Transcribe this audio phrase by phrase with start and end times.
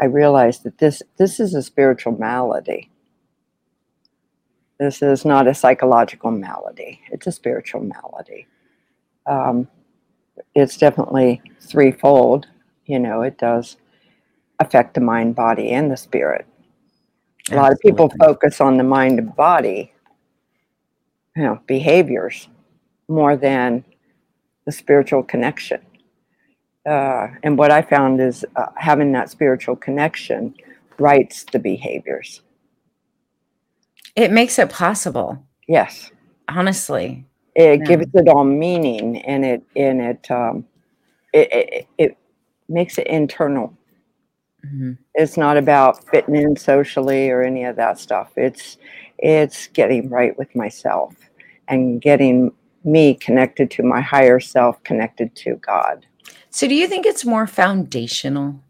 [0.00, 2.90] I realized that this this is a spiritual malady.
[4.78, 7.00] This is not a psychological malady.
[7.10, 8.46] It's a spiritual malady.
[9.26, 9.68] Um,
[10.54, 12.46] it's definitely threefold.
[12.86, 13.76] You know, it does
[14.58, 16.46] affect the mind, body, and the spirit.
[17.50, 19.92] A lot of people focus on the mind and body,
[21.36, 22.48] you know, behaviors
[23.08, 23.84] more than
[24.68, 25.80] the spiritual connection.
[26.84, 30.54] Uh, and what I found is uh, having that spiritual connection
[30.98, 32.42] writes the behaviors.
[34.14, 35.42] It makes it possible.
[35.66, 36.10] Yes,
[36.48, 37.24] honestly,
[37.54, 37.86] it yeah.
[37.86, 40.66] gives it all meaning, and it and it um,
[41.32, 42.18] it, it, it
[42.68, 43.72] makes it internal.
[44.66, 44.92] Mm-hmm.
[45.14, 48.32] It's not about fitting in socially or any of that stuff.
[48.36, 48.76] It's
[49.16, 51.14] it's getting right with myself
[51.68, 52.52] and getting
[52.84, 56.06] me connected to my higher self, connected to God.
[56.50, 58.60] So, do you think it's more foundational,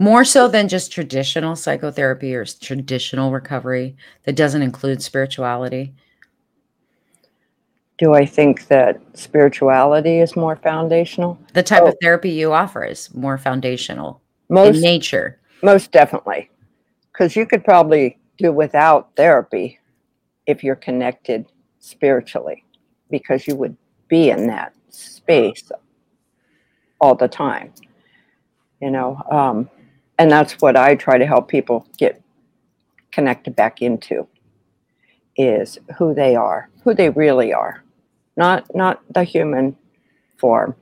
[0.00, 5.94] more so than just traditional psychotherapy or traditional recovery that doesn't include spirituality?
[7.98, 11.36] Do I think that spirituality is more foundational?
[11.54, 15.40] The type oh, of therapy you offer is more foundational most, in nature.
[15.64, 16.48] Most definitely.
[17.12, 19.80] Because you could probably do without therapy
[20.46, 21.46] if you're connected
[21.80, 22.64] spiritually
[23.10, 23.76] because you would
[24.08, 25.70] be in that space
[27.00, 27.72] all the time.
[28.80, 29.68] You know, um,
[30.18, 32.22] and that's what I try to help people get
[33.10, 34.26] connected back into
[35.36, 37.82] is who they are, who they really are,
[38.36, 39.76] not not the human
[40.36, 40.74] form.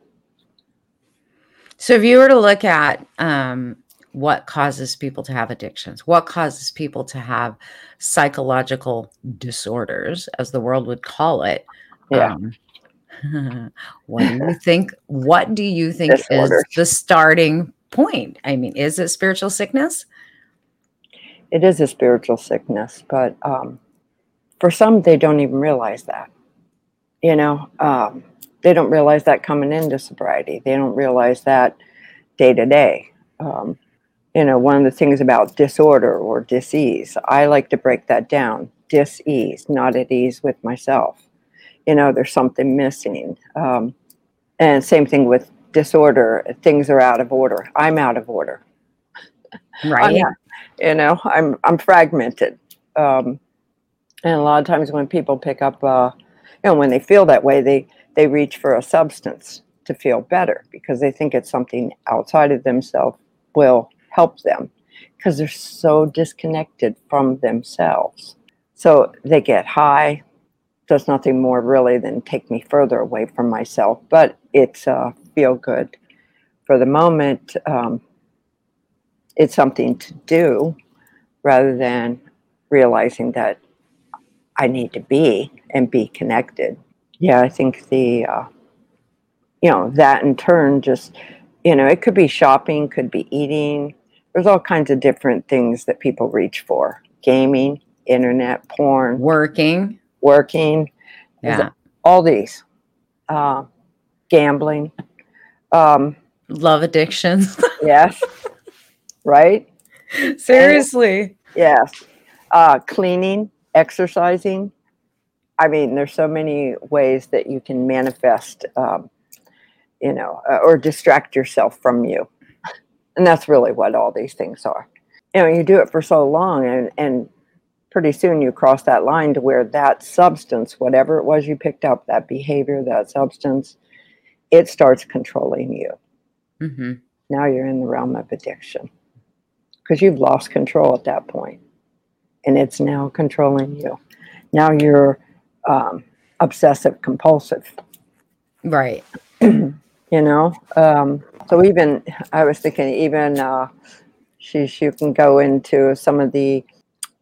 [1.79, 3.77] So, if you were to look at um,
[4.13, 7.55] what causes people to have addictions, what causes people to have
[7.99, 11.67] psychological disorders, as the world would call it,
[12.11, 12.35] Yeah.
[12.35, 13.73] um,
[14.07, 14.93] what do you think?
[15.07, 16.65] What do you think Disorders.
[16.71, 18.39] is the starting point?
[18.45, 20.07] I mean, is it spiritual sickness?
[21.51, 23.79] It is a spiritual sickness, but um,
[24.61, 26.31] for some, they don't even realize that.
[27.23, 28.25] You know, um,
[28.63, 30.61] they don't realize that coming into sobriety.
[30.65, 31.77] They don't realize that
[32.37, 33.11] day to day.
[33.41, 33.79] Um,
[34.35, 38.29] You know, one of the things about disorder or disease, I like to break that
[38.29, 38.71] down.
[38.91, 41.26] Dis-ease, not at ease with myself.
[41.87, 43.39] You know, there's something missing.
[43.55, 43.95] Um,
[44.59, 46.45] and same thing with disorder.
[46.63, 47.69] Things are out of order.
[47.77, 48.65] I'm out of order.
[49.85, 50.17] Right.
[50.17, 50.33] Not-
[50.81, 52.59] you know, I'm I'm fragmented.
[52.97, 53.39] Um,
[54.25, 57.27] and a lot of times when people pick up, uh, you know, when they feel
[57.27, 61.51] that way, they they reach for a substance to feel better because they think it's
[61.51, 63.19] something outside of themselves
[63.55, 64.71] will help them
[65.17, 68.37] because they're so disconnected from themselves.
[68.75, 70.23] So they get high.
[70.89, 75.57] Does nothing more really than take me further away from myself, but it's uh, feel
[75.57, 75.97] good
[76.65, 77.57] for the moment.
[77.67, 78.01] Um,
[79.37, 80.77] it's something to do
[81.43, 82.21] rather than
[82.71, 83.59] realizing that
[84.59, 86.77] I need to be and be connected.
[87.19, 88.45] Yeah, I think the, uh,
[89.63, 91.17] you know, that in turn just,
[91.65, 93.95] you know, it could be shopping, could be eating.
[94.35, 99.99] There's all kinds of different things that people reach for gaming, internet, porn, Working.
[100.21, 100.91] Working,
[101.43, 101.71] Yeah.
[102.05, 102.65] all these,
[103.29, 103.65] uh,
[104.29, 104.93] gambling.
[105.73, 106.17] Um,
[106.49, 107.59] Love addictions.
[107.83, 108.23] yes,
[109.25, 109.69] right?
[110.39, 111.37] Seriously.
[111.55, 112.05] Yes.
[112.51, 114.71] Uh, cleaning, exercising.
[115.59, 119.11] I mean, there's so many ways that you can manifest, um,
[120.01, 122.29] you know, uh, or distract yourself from you.
[123.17, 124.87] And that's really what all these things are.
[125.35, 127.29] You know, you do it for so long, and, and
[127.97, 131.83] pretty soon you cross that line to where that substance, whatever it was you picked
[131.83, 133.79] up, that behavior, that substance,
[134.51, 135.91] it starts controlling you.
[136.61, 136.93] hmm
[137.31, 138.91] Now you're in the realm of addiction
[139.83, 141.59] because you've lost control at that point
[142.45, 143.99] and it's now controlling you.
[144.53, 145.19] Now you're
[145.67, 146.05] um,
[146.41, 147.65] obsessive compulsive,
[148.63, 149.05] Right.
[149.41, 149.73] you
[150.11, 150.53] know?
[150.77, 153.69] Um, so even, I was thinking, even uh,
[154.37, 156.63] she, she can go into some of the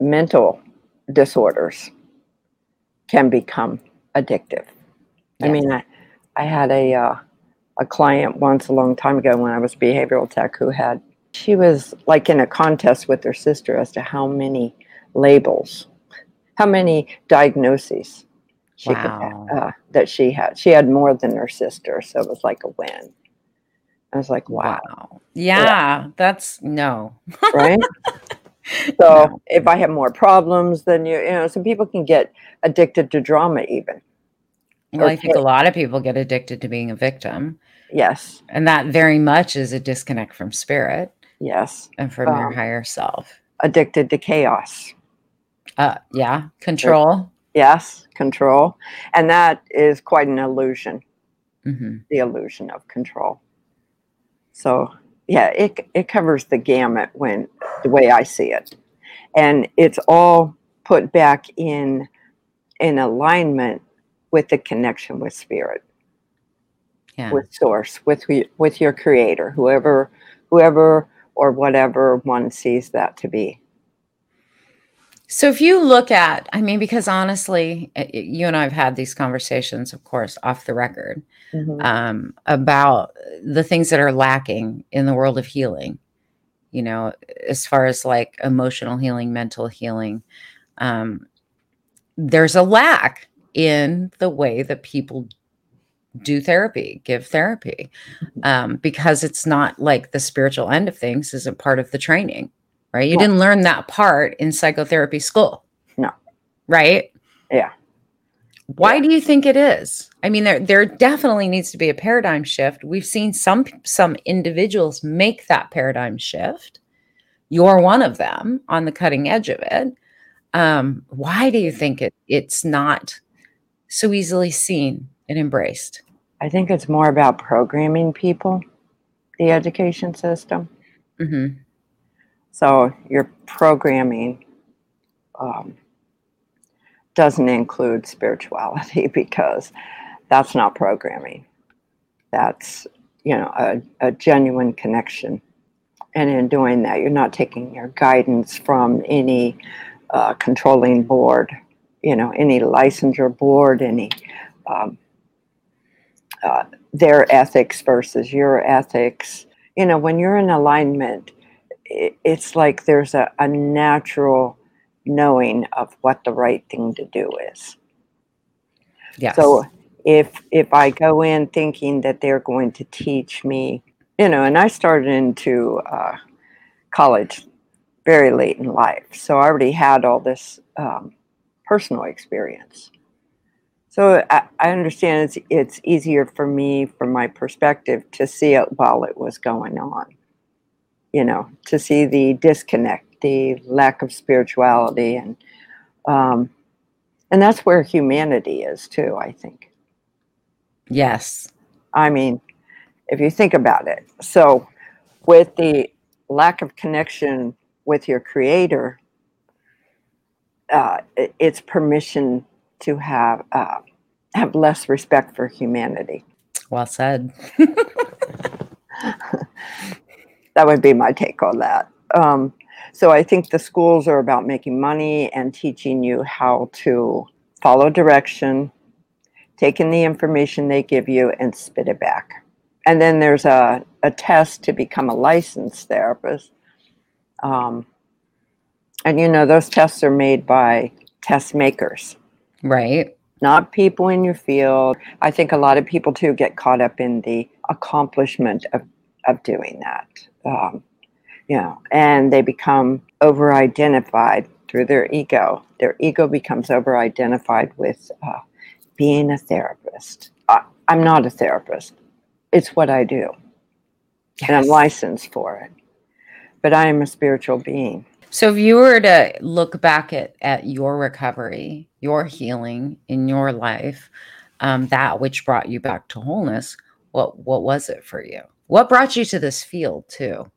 [0.00, 0.60] mental
[1.12, 1.90] disorders
[3.08, 3.80] can become
[4.14, 4.64] addictive.
[5.42, 5.84] I mean, I,
[6.36, 7.16] I had a, uh,
[7.78, 11.02] a client once a long time ago when I was behavioral tech who had,
[11.32, 14.74] she was like in a contest with her sister as to how many
[15.14, 15.88] labels,
[16.54, 18.24] how many diagnoses
[18.76, 19.46] she Wow.
[19.50, 20.56] could, uh, that she had.
[20.58, 23.12] She had more than her sister, so it was like a win.
[24.12, 25.20] I was like, wow, Wow.
[25.34, 27.14] Yeah, that's no.
[27.52, 27.78] right?
[29.00, 32.32] So if I have more problems than you, you know, some people can get
[32.62, 34.00] addicted to drama even.
[34.92, 37.58] Well, I think a lot of people get addicted to being a victim,
[37.92, 41.88] Yes, and that very much is a disconnect from spirit yes.
[41.98, 43.40] and from your Um, higher self.
[43.60, 44.94] Addicted to chaos.
[45.76, 47.30] Uh, yeah, control.
[47.54, 48.76] Yes, control.
[49.14, 51.00] And that is quite an illusion,
[51.64, 53.40] hmm the illusion of control.
[54.52, 54.92] So,
[55.26, 57.48] yeah, it, it covers the gamut when
[57.82, 58.76] the way I see it.
[59.36, 62.08] And it's all put back in
[62.80, 63.82] in alignment
[64.30, 65.82] with the connection with spirit.
[67.16, 67.30] Yeah.
[67.30, 68.24] with source with
[68.58, 70.10] with your creator whoever
[70.50, 73.60] whoever or whatever one sees that to be
[75.34, 78.70] So if you look at, I mean, because honestly, uh, y- you and I have
[78.72, 81.22] had these conversations, of course, off the record,
[81.80, 85.98] um, about the things that are lacking in the world of healing.
[86.70, 87.12] You know,
[87.48, 90.22] as far as like emotional healing, mental healing,
[90.78, 91.26] um,
[92.16, 95.26] there's a lack in the way that people
[96.22, 97.90] do therapy, give therapy,
[98.44, 102.52] um, because it's not like the spiritual end of things isn't part of the training,
[102.94, 103.08] right?
[103.08, 103.20] You No.
[103.22, 105.64] didn't learn that part in psychotherapy school.
[105.98, 106.10] No.
[106.68, 107.12] Right?
[107.50, 107.70] Yeah.
[108.66, 110.08] Why do you think it is?
[110.22, 112.82] I mean, there there definitely needs to be a paradigm shift.
[112.84, 116.80] We've seen some some individuals make that paradigm shift.
[117.50, 119.94] You're one of them on the cutting edge of it.
[120.54, 123.20] Um, why do you think it it's not
[123.88, 126.02] so easily seen and embraced?
[126.40, 128.60] i think it's more about programming people
[129.38, 130.68] the education system
[131.18, 131.46] hmm
[132.54, 134.44] So your programming
[135.40, 135.76] um,
[137.16, 139.72] doesn't include spirituality because
[140.28, 141.46] that's not programming.
[142.30, 142.86] That's
[143.24, 145.42] you know a, a genuine connection,
[146.14, 149.58] and in doing that, you're not taking your guidance from any
[150.10, 151.50] uh, controlling board,
[152.04, 154.10] you know, any licensure board, any
[154.68, 154.96] um,
[156.44, 159.46] uh, their ethics versus your ethics.
[159.76, 161.32] You know, when you're in alignment,
[162.24, 164.58] it's like there's a, a natural
[165.06, 167.76] knowing of what the right thing to do is.
[169.18, 169.36] Yes.
[169.36, 169.64] So
[170.04, 173.82] if if I go in thinking that they're going to teach me,
[174.18, 176.16] you know, and I started into uh,
[176.90, 177.46] college
[178.04, 181.14] very late in life, so I already had all this um,
[181.64, 182.90] personal experience.
[183.88, 188.66] So I, I understand it's it's easier for me, from my perspective, to see it
[188.78, 190.16] while it was going on.
[191.14, 195.36] You know, to see the disconnect, the lack of spirituality, and
[196.06, 196.50] um,
[197.30, 199.16] and that's where humanity is too.
[199.16, 199.70] I think.
[200.88, 201.48] yes.
[201.96, 202.40] I mean,
[203.06, 204.66] if you think about it, so
[205.26, 205.88] with the
[206.28, 208.98] lack of connection with your creator,
[210.72, 210.98] uh,
[211.38, 212.44] it's permission
[212.80, 213.78] to have uh,
[214.34, 216.24] have less respect for humanity.
[216.70, 217.32] Well said.
[220.54, 221.88] That would be my take on that.
[222.14, 222.52] Um,
[222.92, 227.26] so I think the schools are about making money and teaching you how to
[227.60, 228.70] follow direction,
[229.56, 232.44] taking the information they give you and spit it back.
[232.86, 236.52] And then there's a, a test to become a licensed therapist.
[237.42, 237.86] Um,
[239.04, 240.92] and you know, those tests are made by
[241.22, 242.16] test makers,
[242.62, 243.16] Right.
[243.40, 244.96] not people in your field.
[245.20, 248.82] I think a lot of people too get caught up in the accomplishment of,
[249.26, 250.08] of doing that.
[250.44, 250.82] Um,
[251.48, 255.64] you know, and they become over identified through their ego.
[255.78, 258.40] Their ego becomes over identified with uh,
[258.96, 260.30] being a therapist.
[260.48, 261.94] I, I'm not a therapist,
[262.52, 263.30] it's what I do,
[264.46, 265.70] and I'm licensed for it.
[266.62, 268.06] But I am a spiritual being.
[268.30, 273.52] So if you were to look back at, at your recovery, your healing in your
[273.52, 274.10] life,
[274.60, 276.76] um, that which brought you back to wholeness,
[277.12, 278.40] what what was it for you?
[278.74, 280.50] What brought you to this field too,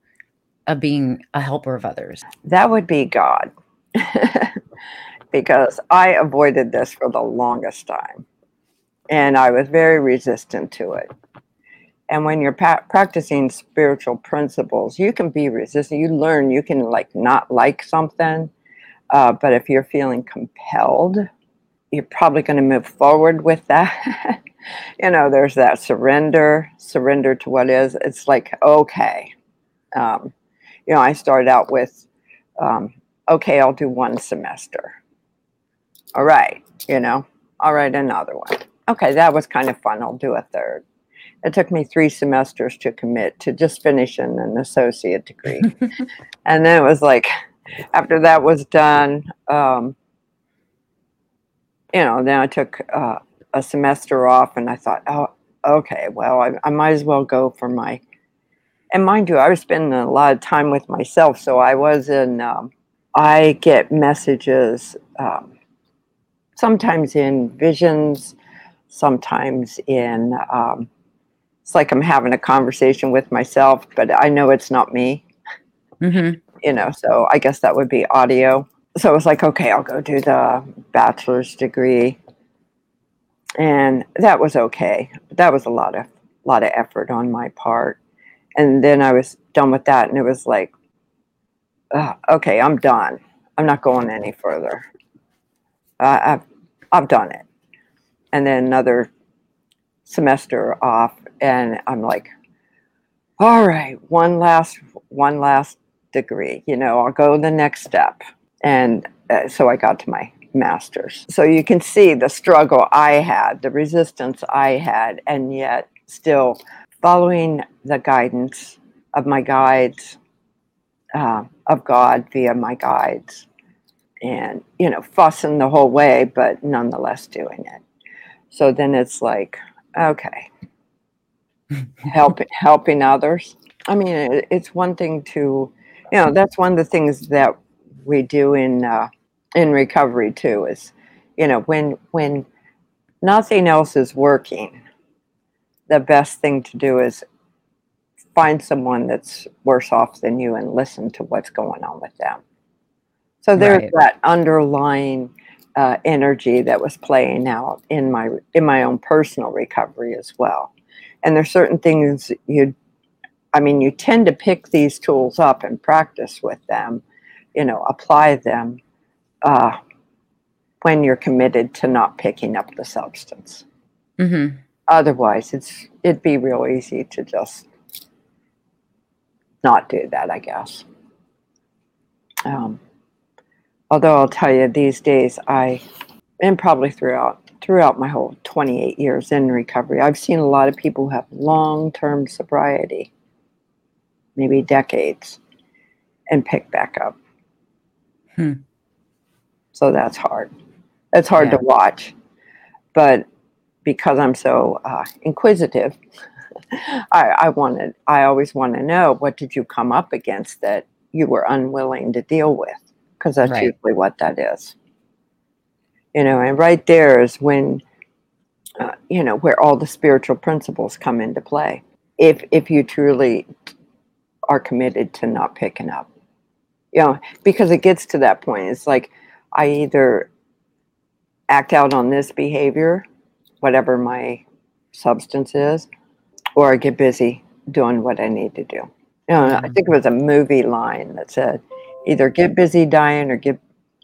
[0.66, 2.24] of being a helper of others?
[2.46, 3.52] That would be God.
[5.32, 8.26] because I avoided this for the longest time.
[9.08, 11.12] And I was very resistant to it.
[12.10, 16.02] And when you're pa- practicing spiritual principles, you can be resistant.
[16.02, 18.50] You learn you can like not like something,
[19.12, 21.20] uh, but if you're feeling compelled,
[21.92, 24.42] you're probably going to move forward with that.
[25.02, 27.96] you know, there's that surrender, surrender to what is.
[28.02, 29.34] It's like okay,
[29.96, 30.34] um,
[30.86, 32.08] you know, I started out with,
[32.62, 32.94] um,
[33.30, 34.94] okay, I'll do one semester.
[36.16, 37.26] All right, you know,
[37.60, 38.60] all right, another one.
[38.90, 40.02] Okay, that was kind of fun.
[40.02, 40.86] I'll do a third.
[41.44, 45.62] It took me three semesters to commit to just finishing an associate degree.
[46.46, 47.28] and then it was like,
[47.94, 49.96] after that was done, um,
[51.94, 53.20] you know, then I took uh,
[53.54, 55.28] a semester off and I thought, oh,
[55.66, 58.02] okay, well, I, I might as well go for my
[58.94, 61.40] and mind you, I was spending a lot of time with myself.
[61.40, 62.72] So I was in, um,
[63.16, 65.60] I get messages um,
[66.56, 68.36] sometimes in visions,
[68.88, 70.90] sometimes in, um,
[71.62, 75.24] it's like I'm having a conversation with myself, but I know it's not me,
[76.00, 76.40] Mm-hmm.
[76.64, 78.68] you know, so I guess that would be audio.
[78.98, 82.20] So it was like, okay, I'll go do the bachelor's degree.
[83.58, 85.12] And that was okay.
[85.32, 86.06] That was a lot of,
[86.46, 88.00] lot of effort on my part
[88.58, 90.74] and then I was done with that, and it was like,
[91.94, 93.20] uh, okay, I'm done.
[93.58, 94.84] I'm not going any further.
[96.00, 96.42] Uh, I've
[96.92, 97.46] I've done it,
[98.34, 99.12] and then another
[100.04, 102.30] semester off, and I'm like,
[103.40, 105.78] all right, one last one last
[106.12, 106.64] degree.
[106.68, 108.22] You know, I'll go the next step,
[108.62, 111.26] and uh, so I got to my master's.
[111.30, 116.60] So you can see the struggle I had, the resistance I had, and yet still
[117.02, 118.80] following the guidance
[119.14, 120.18] of my guides,
[121.14, 123.48] uh, of God via my guides,
[124.22, 127.82] and you know, fussing the whole way, but nonetheless doing it.
[128.50, 129.60] So then it's like,
[129.98, 130.50] okay,
[131.98, 133.56] helping helping others.
[133.88, 135.72] I mean, it, it's one thing to,
[136.12, 137.56] you know, that's one of the things that
[138.08, 139.10] we do in uh,
[139.56, 140.66] in recovery too.
[140.66, 140.94] Is
[141.38, 142.46] you know when when
[143.22, 144.82] nothing else is working
[145.90, 147.24] the best thing to do is
[148.36, 152.42] find someone that's worse off than you and listen to what's going on with them.
[153.42, 153.92] So there's Right.
[153.94, 155.34] that underlying
[155.76, 160.74] uh, energy that was playing out in my in my own personal recovery as well.
[161.24, 162.76] And there's certain things you,
[163.54, 167.04] I mean, you tend to pick these tools up and practice with them,
[167.58, 168.80] you know, apply them
[169.42, 169.76] uh,
[170.84, 173.66] when you're committed to not picking up the substance.
[174.18, 174.50] hmm
[174.90, 177.68] Otherwise, it's it'd be real easy to just
[179.62, 180.86] not do that, I guess.
[182.46, 182.80] Um,
[183.92, 185.82] although I'll tell you, these days I,
[186.42, 190.78] and probably throughout throughout my whole 28 years in recovery, I've seen a lot of
[190.78, 193.12] people who have long-term sobriety,
[194.38, 195.42] maybe decades,
[196.32, 197.18] and pick back up.
[198.38, 198.54] Hmm.
[199.74, 200.52] So that's hard.
[201.12, 201.58] That's hard Yeah.
[201.58, 202.16] to watch,
[202.94, 203.28] but
[203.84, 205.98] because I'm so uh, inquisitive,
[207.12, 210.88] I, I wanted, I always want to know what did you come up against that
[211.14, 212.78] you were unwilling to deal with,
[213.18, 213.64] because that's Right.
[213.64, 214.76] usually what that is.
[216.16, 217.82] You know, and right there is when,
[218.80, 221.84] uh, you know, where all the spiritual principles come into play.
[222.18, 223.46] If if you truly
[224.50, 226.10] are committed to not picking up,
[226.98, 228.70] you know, because it gets to that point.
[228.70, 229.12] It's like
[229.54, 230.32] I either
[231.48, 233.06] act out on this behavior,
[233.60, 234.44] whatever my
[234.94, 235.88] substance is,
[236.56, 238.78] or I get busy doing what I need to do.
[239.30, 241.62] You know, I think it was a movie line that said,
[242.08, 243.60] either get busy dying or get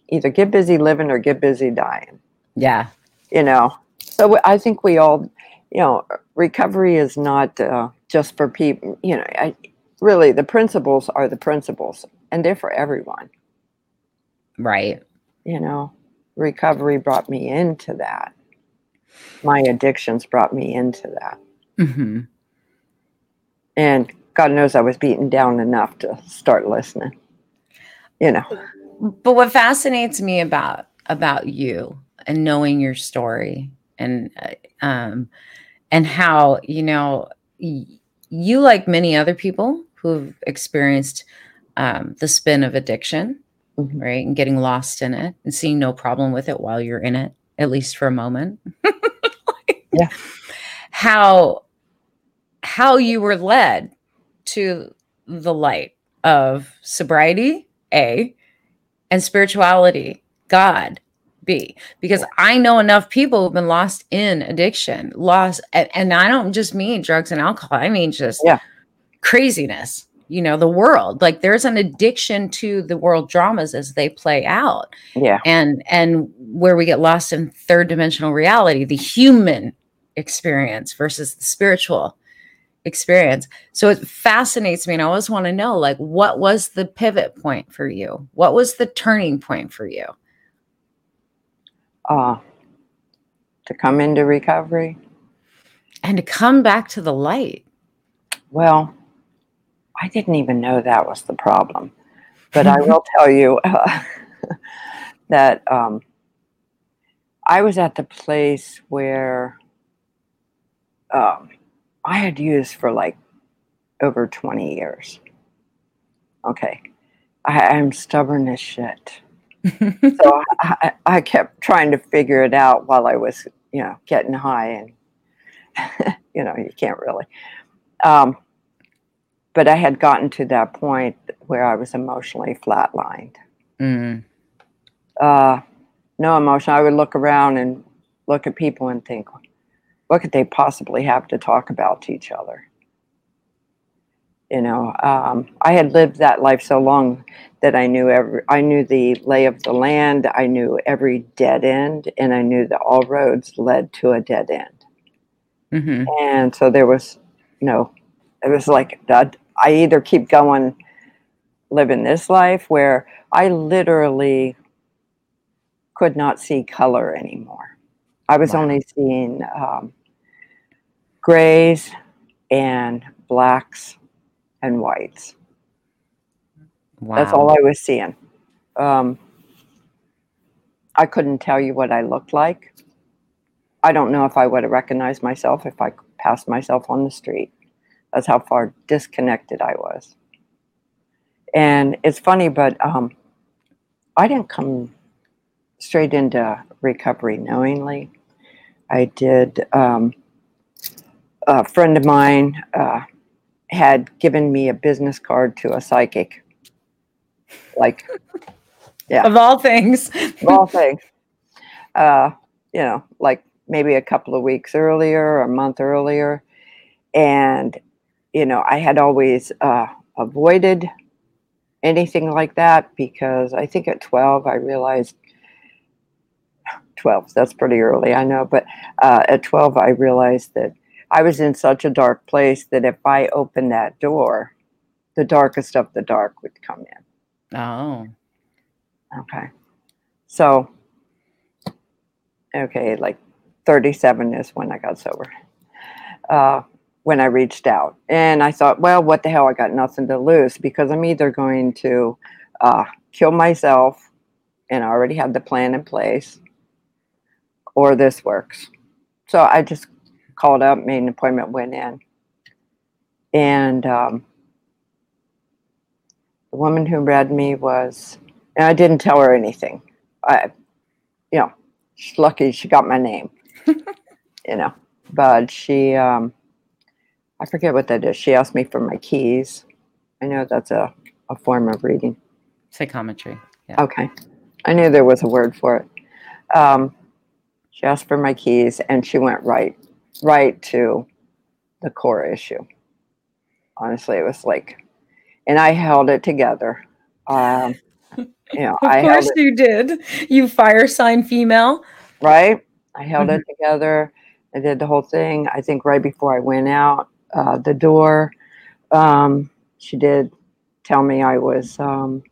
[0.10, 2.20] either get busy living or get busy dying.
[2.56, 2.90] Yeah.
[3.32, 5.28] You know, so I think we all,
[5.72, 9.00] you know, recovery is not uh, just for people.
[9.02, 9.56] You know, I,
[10.00, 13.30] really the principles are the principles, and they're for everyone.
[14.60, 15.02] Right.
[15.46, 15.94] you know
[16.36, 18.34] recovery brought me into that
[19.44, 21.40] my addictions brought me into that
[21.78, 22.22] hmm
[23.76, 27.18] and god knows i was beaten down enough to start listening
[28.20, 28.44] you know
[29.24, 34.56] But what fascinates me about about you and knowing your story and uh,
[34.86, 35.30] um
[35.92, 37.28] and how you know
[37.60, 37.86] y-
[38.30, 41.26] you like many other people who've experienced
[41.78, 43.40] um, the spin of addiction
[43.78, 44.02] Mhm.
[44.02, 47.16] right and getting lost in it and seeing no problem with it while you're in
[47.16, 48.60] it at least for a moment
[49.92, 50.10] Yeah.
[50.92, 51.64] how
[52.62, 53.92] how you were led
[54.46, 54.94] to
[55.28, 58.36] the light of sobriety a
[59.12, 61.00] and spirituality god
[61.44, 66.28] b because i know enough people who've been lost in addiction lost and, and i
[66.28, 68.60] don't just mean drugs and alcohol i mean just Yeah.
[69.22, 71.22] craziness you know the world.
[71.22, 74.96] Like there's an addiction to the world dramas as they play out.
[75.16, 75.40] Yeah.
[75.46, 79.74] And and where we get lost in third dimensional reality the human
[80.16, 82.18] experience versus the spiritual
[82.86, 83.48] experience.
[83.72, 87.36] So it fascinates me and i always want to know like what was the pivot
[87.42, 88.28] point for you?
[88.34, 90.06] What was the turning point for you?
[92.10, 92.38] Uh
[93.66, 94.98] to come into recovery.
[96.04, 97.66] And to come back to the light.
[98.52, 98.94] Well
[100.02, 101.92] i didn't even know that was the problem.
[102.52, 104.04] But i will tell you uh,
[105.30, 106.02] that um
[107.48, 109.58] i was at the place where
[111.14, 111.50] um
[112.06, 113.18] i had used for like
[114.02, 115.20] over 20 years.
[116.46, 116.82] Okay.
[117.46, 119.22] I, i'm stubborn as shit.
[120.22, 124.34] So I, I kept trying to figure it out while I was, you know, getting
[124.34, 127.26] high, and you know, you can't really.
[128.04, 128.38] Um,
[129.54, 131.16] but I had gotten to that point
[131.48, 133.36] where I was emotionally flatlined.
[133.80, 134.24] Mm,
[135.20, 135.62] Uh,
[136.20, 136.74] no emotion.
[136.74, 137.84] I would look around and
[138.28, 139.28] look at people and think,
[140.08, 142.68] what could they possibly have to talk about to each other?
[144.50, 147.26] You know, um, I had lived that life so long
[147.62, 150.28] that I knew every, I knew the lay of the land.
[150.36, 154.52] I knew every dead end, and I knew that all roads led to a dead
[154.52, 154.86] end.
[155.72, 156.06] mhm.
[156.22, 157.18] And so there was,
[157.60, 157.92] you know,
[158.44, 159.38] it was like that.
[159.62, 160.76] I either keep going,
[161.70, 164.56] living this life where I literally
[165.96, 167.78] could not see color anymore.
[168.30, 168.56] I was Wow.
[168.56, 169.94] only seeing um,
[171.22, 171.92] grays
[172.52, 173.98] and blacks
[174.62, 175.36] and whites.
[177.00, 178.16] wow That's all I was seeing.
[178.78, 179.20] Um,
[180.96, 182.74] I couldn't tell you what I looked like.
[183.84, 187.12] I don't know if I would have recognized myself if I passed myself on the
[187.12, 187.54] street.
[188.14, 190.16] That's how far disconnected I was.
[191.54, 193.12] And it's funny, but um,
[194.18, 194.94] I didn't come
[195.80, 198.12] straight into recovery knowingly.
[198.90, 199.66] I did.
[199.74, 200.14] Um,
[201.48, 203.02] a friend of mine uh,
[203.70, 206.44] had given me a business card to a psychic.
[207.76, 208.06] Like,
[209.10, 209.28] Yeah.
[209.28, 210.10] Of all things.
[210.16, 211.02] of all things.
[211.94, 212.32] Uh,
[212.74, 216.42] you know, like maybe a couple of weeks earlier or a month earlier.
[217.14, 217.78] And,
[218.34, 220.90] you know, I had always uh, avoided
[221.84, 225.16] anything like that because I think at 12 I realized
[226.96, 228.66] 12, that's pretty early, I know, but
[229.02, 230.74] uh, at 12 I realized that
[231.12, 234.56] I was in such a dark place that if I opened that door,
[235.16, 237.60] the darkest of the dark would come in.
[237.60, 238.08] Oh.
[239.20, 239.50] Okay.
[240.26, 240.72] So,
[242.56, 243.20] okay, like
[243.66, 245.32] 37 is when I got sober.
[246.28, 246.64] Uh,
[247.04, 247.96] when I reached out.
[248.10, 249.48] And I thought, well, what the hell?
[249.48, 252.18] I got nothing to lose because I'm either going to
[252.62, 254.10] uh, kill myself,
[254.70, 256.40] and I already had the plan in place,
[257.76, 258.68] or this works.
[259.28, 259.88] So I just
[260.36, 262.00] called up, made an appointment, went in.
[263.34, 264.26] And um,
[266.52, 268.18] the woman who read me was,
[268.56, 269.82] and I didn't tell her anything.
[270.24, 270.52] I,
[271.32, 271.52] you know,
[271.96, 273.30] she's lucky she got my name,
[273.68, 274.74] you know,
[275.12, 276.32] but she, um,
[277.44, 278.16] I forget what that is.
[278.16, 279.66] She asked me for my keys.
[280.22, 280.94] I know that's a,
[281.30, 282.16] a form of reading.
[282.70, 283.38] Psychometry.
[283.78, 284.10] Okay.
[284.64, 286.58] I knew there was a word for it.
[286.58, 286.96] Um,
[287.72, 289.78] she asked for my keys and she went right,
[290.24, 291.06] right to
[291.82, 292.66] the core issue.
[293.76, 294.78] Honestly, it was like,
[295.46, 296.86] and I held it together.
[297.28, 297.76] Um,
[298.18, 300.00] you know, Of I course it, you did.
[300.30, 301.84] You fire sign female.
[302.22, 302.66] right?
[302.96, 304.14] I held it together.
[304.56, 305.48] I did the whole thing.
[305.54, 308.32] I think right before I went out uh, the door,
[308.92, 310.32] um, she did
[310.84, 312.24] tell me I was um,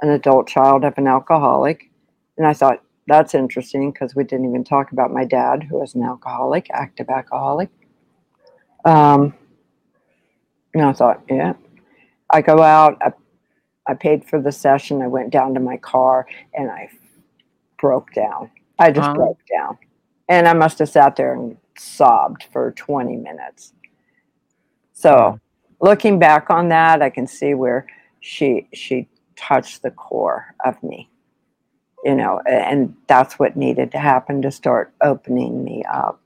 [0.00, 1.90] an adult child of an alcoholic.
[2.38, 5.94] And I thought, that's interesting because we didn't even talk about my dad, who was
[5.94, 7.68] an alcoholic, active alcoholic.
[8.84, 9.34] Um,
[10.74, 11.54] and I thought, yeah.
[12.30, 13.12] I go out, I,
[13.88, 15.02] I paid for the session.
[15.02, 16.88] I went down to my car and I
[17.80, 18.50] broke down.
[18.78, 19.14] I just Wow.
[19.14, 19.78] broke down.
[20.28, 23.74] And I must have sat there and sobbed for 20 minutes.
[25.02, 25.40] So
[25.80, 27.86] looking back on that, I can see where
[28.20, 31.10] she she touched the core of me.
[32.04, 36.20] You know, and that's what needed to happen to start opening me up.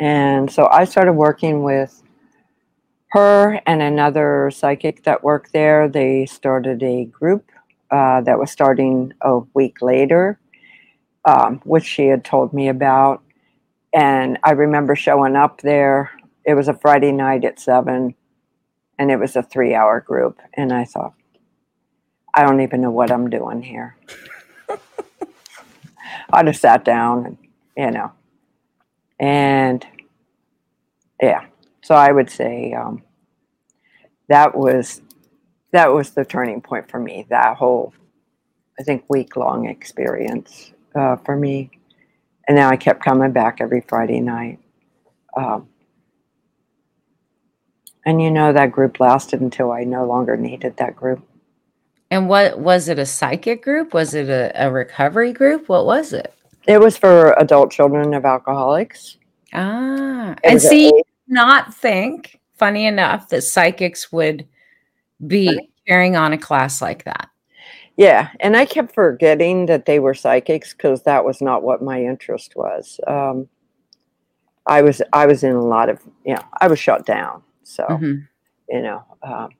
[0.00, 2.02] And so I started working with
[3.10, 5.88] her and another psychic that worked there.
[5.88, 7.50] They started a group
[7.92, 10.40] uh, that was starting a week later,
[11.24, 13.22] um, which she had told me about.
[13.92, 16.10] And I remember showing up there.
[16.44, 18.14] It was a Friday night at seven,
[18.98, 20.40] and it was a three hour group.
[20.54, 21.14] And I thought,
[22.34, 23.96] I don't even know what I'm doing here.
[26.30, 27.38] I just sat down and,
[27.76, 28.12] you know,
[29.18, 29.86] and
[31.20, 31.46] yeah.
[31.82, 33.02] So I would say um,
[34.28, 35.00] that was
[35.72, 37.26] that was the turning point for me.
[37.30, 37.92] That whole,
[38.78, 41.70] I think, week long experience uh, for me,
[42.46, 44.58] and now I kept coming back every Friday night.
[45.36, 45.68] Um,
[48.06, 51.26] and you know that group lasted until I no longer needed that group.
[52.10, 53.92] And what was it a psychic group?
[53.94, 55.68] Was it a, a recovery group?
[55.68, 56.32] What was it?
[56.66, 59.16] It was for adult children of alcoholics.
[59.52, 64.46] Ah, It and was a- see, not think, funny enough, that psychics would
[65.26, 67.28] be carrying on a class like that.
[67.96, 72.02] Yeah, and I kept forgetting that they were psychics because that was not what my
[72.02, 72.98] interest was.
[73.06, 73.48] Um,
[74.66, 77.86] I was I was in a lot of you know I was shut down, so
[77.88, 78.28] Mhm.
[78.68, 79.04] you know.
[79.22, 79.50] Um,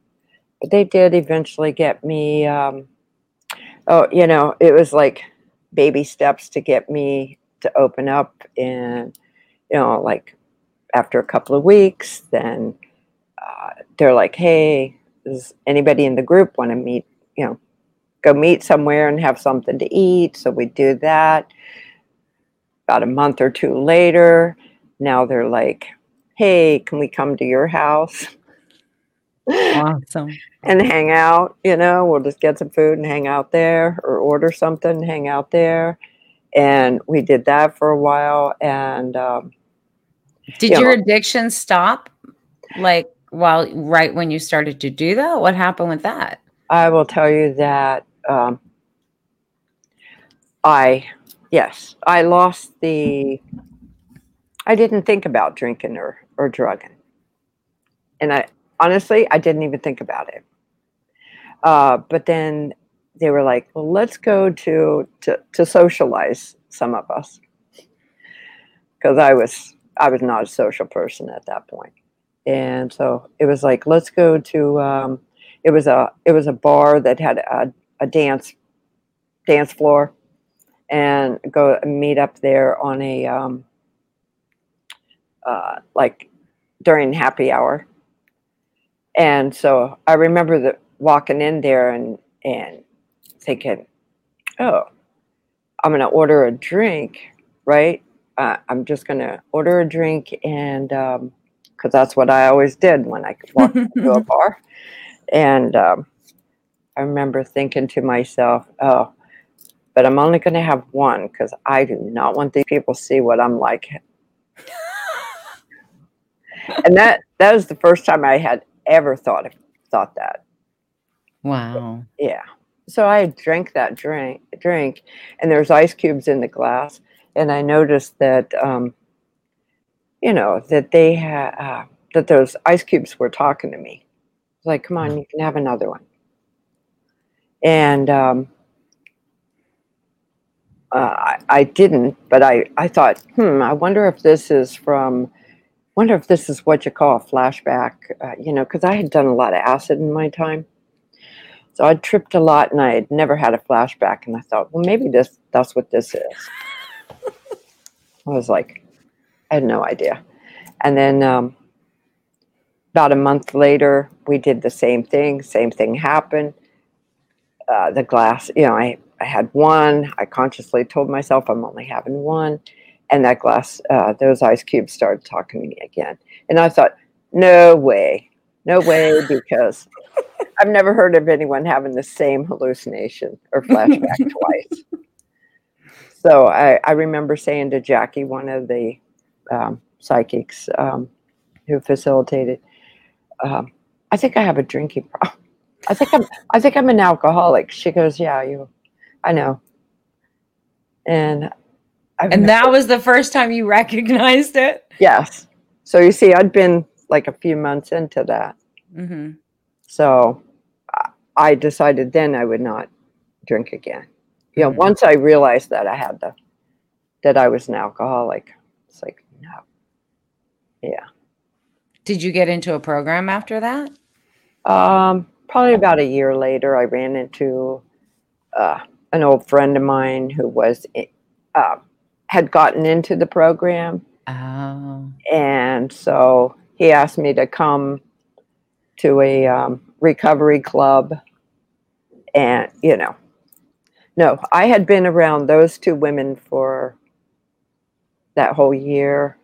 [0.61, 2.47] but they did eventually get me.
[2.47, 2.89] Um,
[3.89, 5.25] oh, you know, it was like
[5.75, 9.19] baby steps to get me to open up, and
[9.71, 10.37] you know, like
[10.95, 12.75] after a couple of weeks, then
[13.43, 17.61] uh, they're like, "Hey, does anybody in the group want to meet?" You know,
[18.23, 20.37] go meet somewhere and have something to eat.
[20.37, 21.49] So we do that.
[22.89, 24.57] About a month or two later,
[25.01, 25.87] now they're like,
[26.35, 28.27] "Hey, can we come to your house?"
[29.47, 30.39] Awesome.
[30.63, 31.57] and hang out.
[31.65, 35.05] You know, we'll just get some food and hang out there, or order something, and
[35.05, 35.99] hang out there.
[36.55, 38.55] And we did that for a while.
[38.61, 39.51] And um,
[40.59, 40.81] Did Yeah.
[40.81, 42.09] your addiction stop
[42.77, 45.41] like while right when you started to do that?
[45.41, 46.41] What happened with that?
[46.71, 48.59] I will tell you that um,
[50.63, 51.05] I,
[51.51, 53.41] yes, I lost the.
[54.67, 56.97] I didn't think about drinking or or drugging,
[58.21, 58.47] and I
[58.81, 60.45] honestly I didn't even think about it.
[61.63, 62.75] Uh, but then
[63.21, 67.41] they were like, "Well, let's go to to to socialize." Some of us,
[68.99, 71.93] because I was I was not a social person at that point.
[72.47, 75.21] and so it was like let's go to um,
[75.65, 78.55] it was a it was a bar that had a, a dance
[79.47, 80.13] dance floor
[80.91, 83.65] and go meet up there on a um,
[85.47, 86.31] uh, like
[86.83, 87.87] during happy hour
[89.17, 92.83] and so i remember that walking in there and and
[93.41, 93.87] thinking
[94.61, 94.85] oh
[95.83, 97.19] i'm going to order a drink
[97.65, 98.03] right
[98.39, 101.33] uh, i'm just going to order a drink and um,
[101.85, 104.59] because that's what I always did when I walked into a bar.
[105.31, 106.07] And um,
[106.97, 109.13] I remember thinking to myself, oh,
[109.95, 113.01] but I'm only going to have one because I do not want these people to
[113.01, 113.89] see what I'm like.
[116.85, 119.53] And that that was the first time I had ever thought of,
[119.91, 120.45] thought that.
[121.43, 122.05] Wow.
[122.19, 122.43] Yeah.
[122.89, 125.03] So I drank that drink drink,
[125.41, 127.01] and there's ice cubes in the glass,
[127.37, 128.95] and I noticed that um,
[130.25, 134.07] you know, that they had, uh, that those ice cubes were talking to me.
[134.65, 136.01] Like, come on, you can have another one.
[137.63, 138.49] And um,
[140.93, 145.31] uh, I, I didn't, but I, I thought, hmm, I wonder if this is from,
[145.97, 149.11] wonder if this is what you call a flashback, uh, you know, because I had
[149.11, 150.67] done a lot of acid in my time.
[151.75, 154.27] So I'd tripped a lot and I had never had a flashback.
[154.27, 156.51] And I thought, well, maybe this that's what this is.
[158.27, 158.83] I was like,
[159.51, 160.23] I had no idea.
[160.81, 161.57] And then um,
[162.93, 165.43] about a month later, we did the same thing.
[165.43, 166.55] Same thing happened.
[167.67, 170.13] Uh, the glass, you know, I, I had one.
[170.19, 172.61] I consciously told myself I'm only having one.
[173.11, 176.19] And that glass, uh, those ice cubes started talking to me again.
[176.49, 176.97] And I thought,
[177.33, 178.31] no way,
[178.65, 179.87] no way, because
[180.59, 184.85] I've never heard of anyone having the same hallucination or flashback twice.
[186.25, 188.99] So I, I remember saying to Jackie, one of the
[189.51, 191.09] um, psychics um,
[191.67, 192.61] who facilitated.
[193.43, 193.73] Um,
[194.11, 195.43] I think I have a drinking problem.
[195.89, 196.25] I think I'm.
[196.51, 197.71] I think I'm an alcoholic.
[197.71, 198.69] She goes, "Yeah, you.
[199.23, 199.61] I know."
[201.07, 201.51] And
[202.19, 204.85] I've and that was the first time you recognized it.
[205.01, 205.47] Yes.
[205.85, 208.57] So you see, I'd been like a few months into that.
[208.97, 209.33] Mm-hmm.
[209.83, 210.43] So
[211.37, 212.89] I decided then I would not
[213.47, 214.07] drink again.
[214.55, 214.79] You know, mm-hmm.
[214.79, 216.35] once I realized that I had the
[217.23, 218.53] that I was an alcoholic,
[218.89, 219.51] it's like no.
[220.83, 221.07] yeah.
[222.05, 223.91] Did you get into a program after that?
[224.65, 227.83] Um, probably about a year later, I ran into
[228.57, 228.81] uh,
[229.13, 230.87] an old friend of mine who was
[231.55, 231.77] uh,
[232.35, 234.05] had gotten into the program.
[234.27, 235.09] Oh.
[235.33, 238.01] And so he asked me to come
[238.97, 241.17] to a um, recovery club.
[242.35, 243.15] And, you know,
[244.17, 246.97] no, I had been around those two women for
[248.35, 249.39] that whole year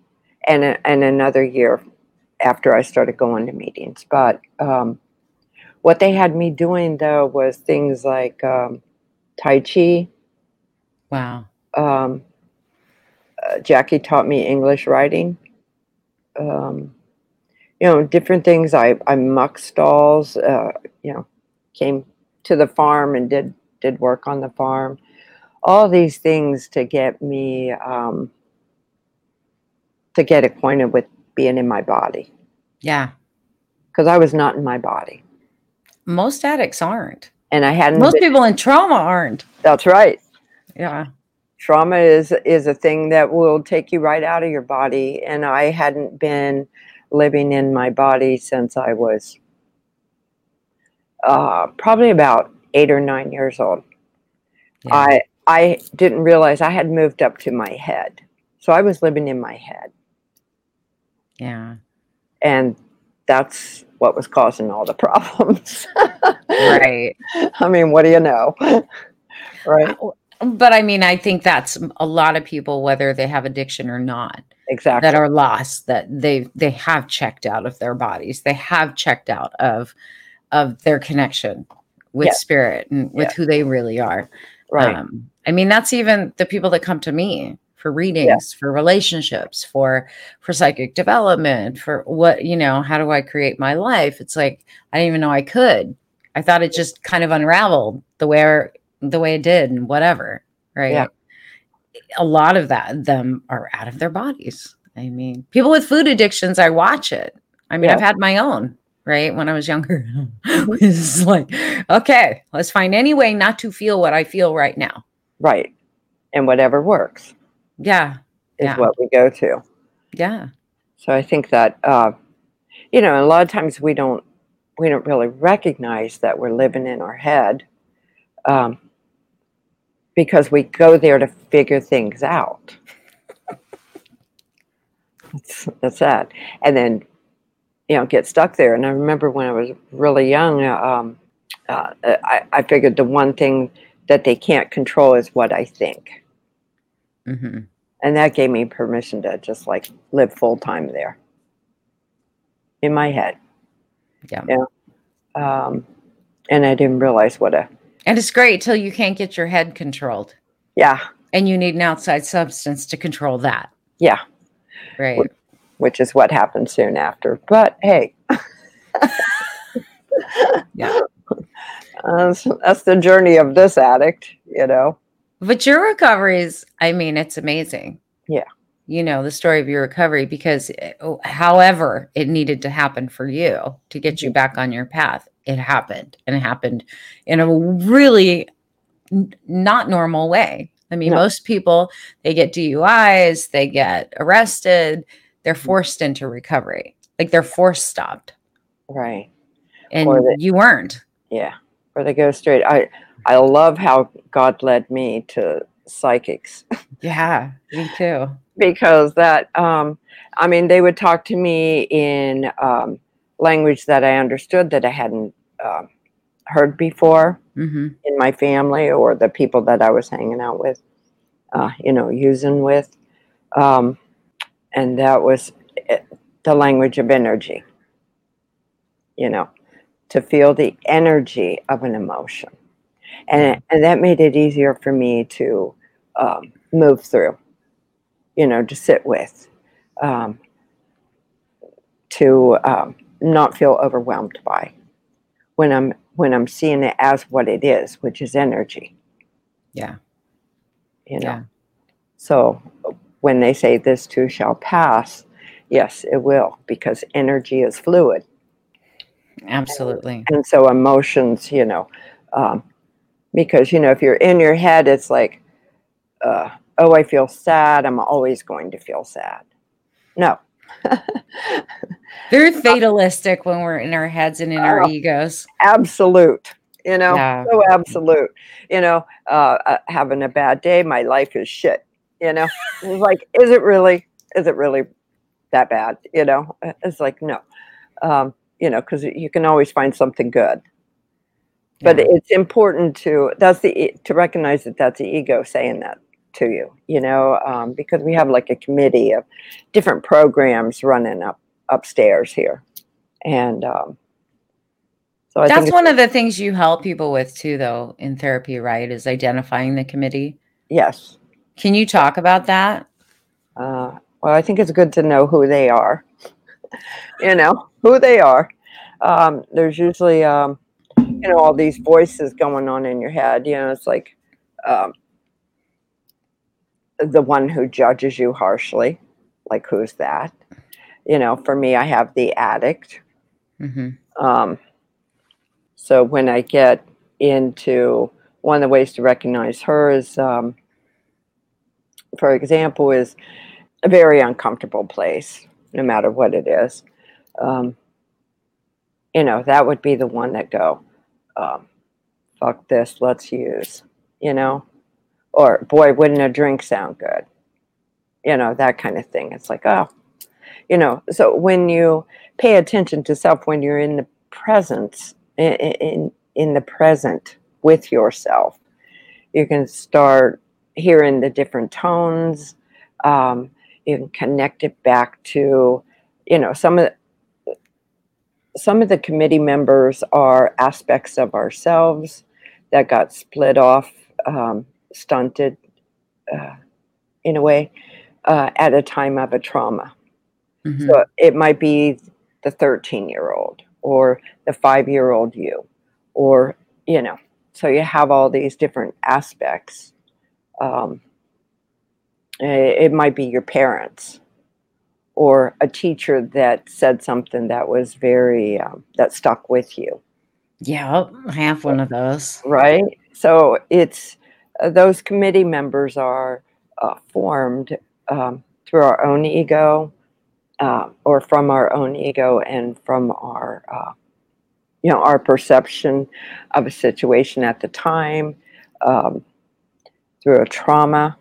[0.49, 1.81] and and another year
[2.43, 4.05] after I started going to meetings.
[4.11, 4.99] But um,
[5.83, 8.83] what they had me doing though was things like um,
[9.41, 10.09] Tai Chi.
[11.09, 11.47] Wow.
[11.77, 12.23] Um,
[13.63, 15.37] Jackie taught me English writing.
[16.39, 16.95] Um,
[17.81, 18.75] you know, different things.
[18.75, 20.37] I I muck stalls.
[20.37, 21.27] Uh, you know,
[21.75, 22.05] came
[22.45, 24.99] to the farm and did did work on the farm.
[25.63, 28.31] All these things to get me um,
[30.15, 32.33] to get acquainted with being in my body.
[32.81, 33.11] Yeah.
[33.89, 35.23] Because I was not in my body.
[36.07, 37.31] Most addicts aren't.
[37.53, 39.45] And I hadn't most been, people in trauma aren't.
[39.63, 40.21] That's right.
[40.77, 41.07] Yeah.
[41.61, 45.23] Trauma is is a thing that will take you right out of your body.
[45.23, 46.67] And I hadn't been
[47.11, 49.39] living in my body since I was
[51.23, 53.85] uh, probably about eight or nine years old.
[54.85, 54.95] Yeah.
[54.95, 58.23] I I didn't realize I had moved up to my head.
[58.59, 59.93] So I was living in my head.
[61.39, 61.77] Yeah.
[62.41, 62.75] And
[63.27, 65.87] that's what was causing all the problems.
[66.49, 67.15] right.
[67.61, 68.55] I mean, what do you know?
[69.67, 69.97] right.
[70.41, 73.99] But I mean, I think that's a lot of people, whether they have addiction or
[73.99, 78.43] not, exactly that are lost, that they they have checked out of their bodies.
[78.43, 79.95] They have checked out of
[80.51, 81.67] of their connection
[82.13, 82.41] with yes.
[82.41, 83.35] spirit and with yes.
[83.35, 84.31] who they really are.
[84.73, 84.97] Right.
[84.97, 88.59] Um, I mean, that's even the people that come to me for readings yeah.
[88.59, 90.09] for relationships for
[90.41, 94.67] for psychic development for what you know how do i create my life it's like
[94.93, 95.97] i didn't even know i could
[96.35, 98.69] i thought it just kind of unraveled the way
[99.01, 101.07] the way it did and whatever right yeah.
[102.19, 106.07] a lot of that them are out of their bodies i mean people with food
[106.07, 107.37] addictions i watch it
[107.71, 107.95] i mean yeah.
[107.95, 110.07] i've had my own right when i was younger
[110.45, 111.53] it's like
[111.89, 115.05] okay let's find any way not to feel what i feel right now
[115.41, 115.75] right
[116.33, 117.35] and whatever works
[117.81, 118.19] yeah.
[118.59, 118.77] Is yeah.
[118.77, 119.63] what we go to.
[120.13, 120.49] Yeah.
[120.99, 122.13] So I think that, uh,
[122.93, 124.23] you know, a lot of times we don't
[124.79, 127.67] we don't really recognize that we're living in our head
[128.47, 128.79] um,
[130.15, 132.77] because we go there to figure things out.
[135.33, 137.03] that's, that's that, and then
[137.89, 138.75] you know get stuck there.
[138.75, 141.19] And I remember when I was really young, um,
[141.69, 143.71] uh, I, I figured the one thing
[144.09, 146.25] that they can't control is what I think.
[147.27, 147.61] hmm
[148.03, 151.17] And that gave me permission to just like live full time there
[152.83, 153.37] in my head.
[154.31, 154.45] Yeah.
[154.49, 154.65] Yeah.
[155.35, 155.87] Um,
[156.49, 157.69] and I didn't realize what a,
[158.07, 160.35] And it's great till you can't get your head controlled.
[160.77, 161.01] yeah,
[161.33, 163.71] And you need an outside substance to control that.
[163.99, 164.21] yeah,
[164.99, 165.21] Right.
[165.79, 167.41] which is what happened soon after.
[167.49, 168.15] But hey,
[170.75, 170.99] Yeah.
[172.05, 174.99] that's, that's the journey of this addict, you know?
[175.41, 178.01] But your recovery is, I mean, it's amazing.
[178.29, 178.45] Yeah.
[178.91, 183.09] You know, the story of your recovery, because eh, oh, however it needed to happen
[183.09, 186.83] for you to get you back on your path, it happened and it happened
[187.25, 188.49] in a really
[189.13, 190.73] n- not normal way.
[190.91, 191.19] I mean, No.
[191.19, 191.89] most people,
[192.25, 195.05] they get DUIs, they get arrested,
[195.45, 198.33] they're forced into recovery, like they're force stopped.
[198.89, 199.31] Right.
[199.93, 201.05] And they- you weren't.
[201.31, 201.55] Yeah.
[201.95, 202.65] Or they go straight.
[202.65, 202.89] I,
[203.25, 206.65] I love how God led me to psychics.
[207.03, 208.29] Yeah, me too.
[208.61, 209.99] Because that um
[210.39, 212.99] i mean they would talk to me in um
[213.41, 215.89] language that i understood that i hadn't um
[216.47, 220.83] heard before hmm in my family or the people that i was hanging out with
[221.55, 222.97] uh you know using with.
[223.57, 223.99] Um
[224.75, 226.07] and that was it,
[226.45, 227.65] the language of energy
[229.17, 229.49] you know
[230.11, 232.51] to feel the energy of an emotion.
[233.29, 235.75] And and that made it easier for me to
[236.17, 237.39] um, move through
[238.41, 239.49] you know to sit with
[240.01, 240.39] um,
[242.09, 244.73] to um, not feel overwhelmed by
[245.57, 248.97] when i'm when i'm seeing it as what it is which is energy
[249.75, 249.97] Yeah.
[251.07, 251.43] you know Yeah.
[252.17, 252.63] so
[253.21, 255.27] when they say this too shall pass
[255.69, 258.25] yes it will because energy is fluid
[259.47, 260.25] Absolutely.
[260.31, 261.89] and so emotions you know
[262.33, 262.63] um,
[263.35, 265.43] because you know if you're in your head it's like
[266.25, 266.49] uh,
[266.81, 267.87] oh i feel sad.
[267.87, 269.43] I'm always going to feel sad.
[270.17, 270.39] No.
[272.31, 274.89] Very fatalistic when we're in our heads and in our Oh.
[274.89, 275.47] egos.
[275.61, 276.53] absolute
[276.85, 277.15] you know?
[277.15, 277.45] Yeah.
[277.51, 278.31] so absolute
[278.71, 279.05] you know?
[279.31, 281.85] Uh, uh, having a bad day my life is shit
[282.21, 282.49] you know?
[282.83, 284.83] It's like is it really is it really
[285.53, 286.57] that bad you know?
[286.83, 287.41] It's like no.
[288.03, 290.61] Um, you know because you can always find something good.
[291.83, 292.05] But Yeah.
[292.09, 295.99] it's important to that's the to recognize that that's the ego saying that
[296.33, 299.25] to you you know um, because we have like a committee of
[299.73, 302.63] different programs running up upstairs here
[303.25, 303.97] and um,
[305.33, 308.59] so I That's one of the things you help people with too, though, in therapy,
[308.59, 308.91] right?
[308.91, 310.39] Is identifying the committee.
[310.69, 311.19] yes
[311.57, 312.89] Can you talk about that?
[313.57, 316.05] uh, well i think it's good to know who they are
[317.21, 318.49] you know who they are
[319.03, 320.59] um, there's usually um,
[320.99, 324.17] you know all these voices going on in your head you know it's like
[324.67, 324.93] um,
[327.01, 329.01] the one who judges you harshly.
[329.49, 330.33] Like who's that?
[331.07, 333.01] You know for me i have the addict.
[333.59, 334.59] Hmm um,
[335.77, 336.87] so when i get
[337.19, 338.11] into
[338.43, 340.55] one of the ways to recognize her is um,
[342.19, 343.17] for example is
[343.83, 346.83] a very uncomfortable place no matter what it is.
[347.39, 347.77] Um,
[349.15, 350.83] you know that would be the one that go
[351.37, 351.67] um,
[352.39, 353.83] fuck this let's use
[354.21, 354.65] you know
[355.33, 357.25] or boy wouldn't a drink sound good?
[358.25, 359.33] You know that kind of thing.
[359.33, 359.89] It's like oh
[360.71, 362.07] you know so when you
[362.39, 367.93] pay attention to self when you're in the presence in in, in the present with
[367.93, 368.59] yourself
[369.35, 370.41] you can start
[370.77, 372.55] hearing the different tones
[373.05, 373.51] um,
[373.85, 375.83] you can connect it back to
[376.27, 376.89] you know some of
[377.47, 377.57] the,
[378.57, 382.25] some of the committee members are aspects of ourselves
[382.71, 383.91] that got split off
[384.27, 385.57] um, stunted
[386.33, 386.55] uh,
[387.25, 387.71] in a way
[388.25, 389.93] uh, at a time of a trauma
[390.65, 391.99] hmm so it might be
[392.43, 395.67] the 13 year old or the five year old you,
[396.15, 397.19] or, you know,
[397.53, 399.93] so you have all these different aspects.
[400.61, 401.01] Um,
[402.39, 404.21] it might be your parents
[405.15, 410.01] or a teacher that said something that was very, um, that stuck with you,
[410.61, 412.41] Yeah, I have one of those.
[412.45, 412.99] right?
[413.13, 414.17] So it's
[414.71, 416.43] those committee members are
[416.83, 417.77] uh, formed
[418.09, 419.93] um, through our own ego
[420.61, 423.93] uh, or from our own ego and from our uh,
[424.83, 426.07] you know our perception
[426.53, 428.37] of a situation at the time
[428.85, 429.25] um,
[430.23, 431.17] through a trauma.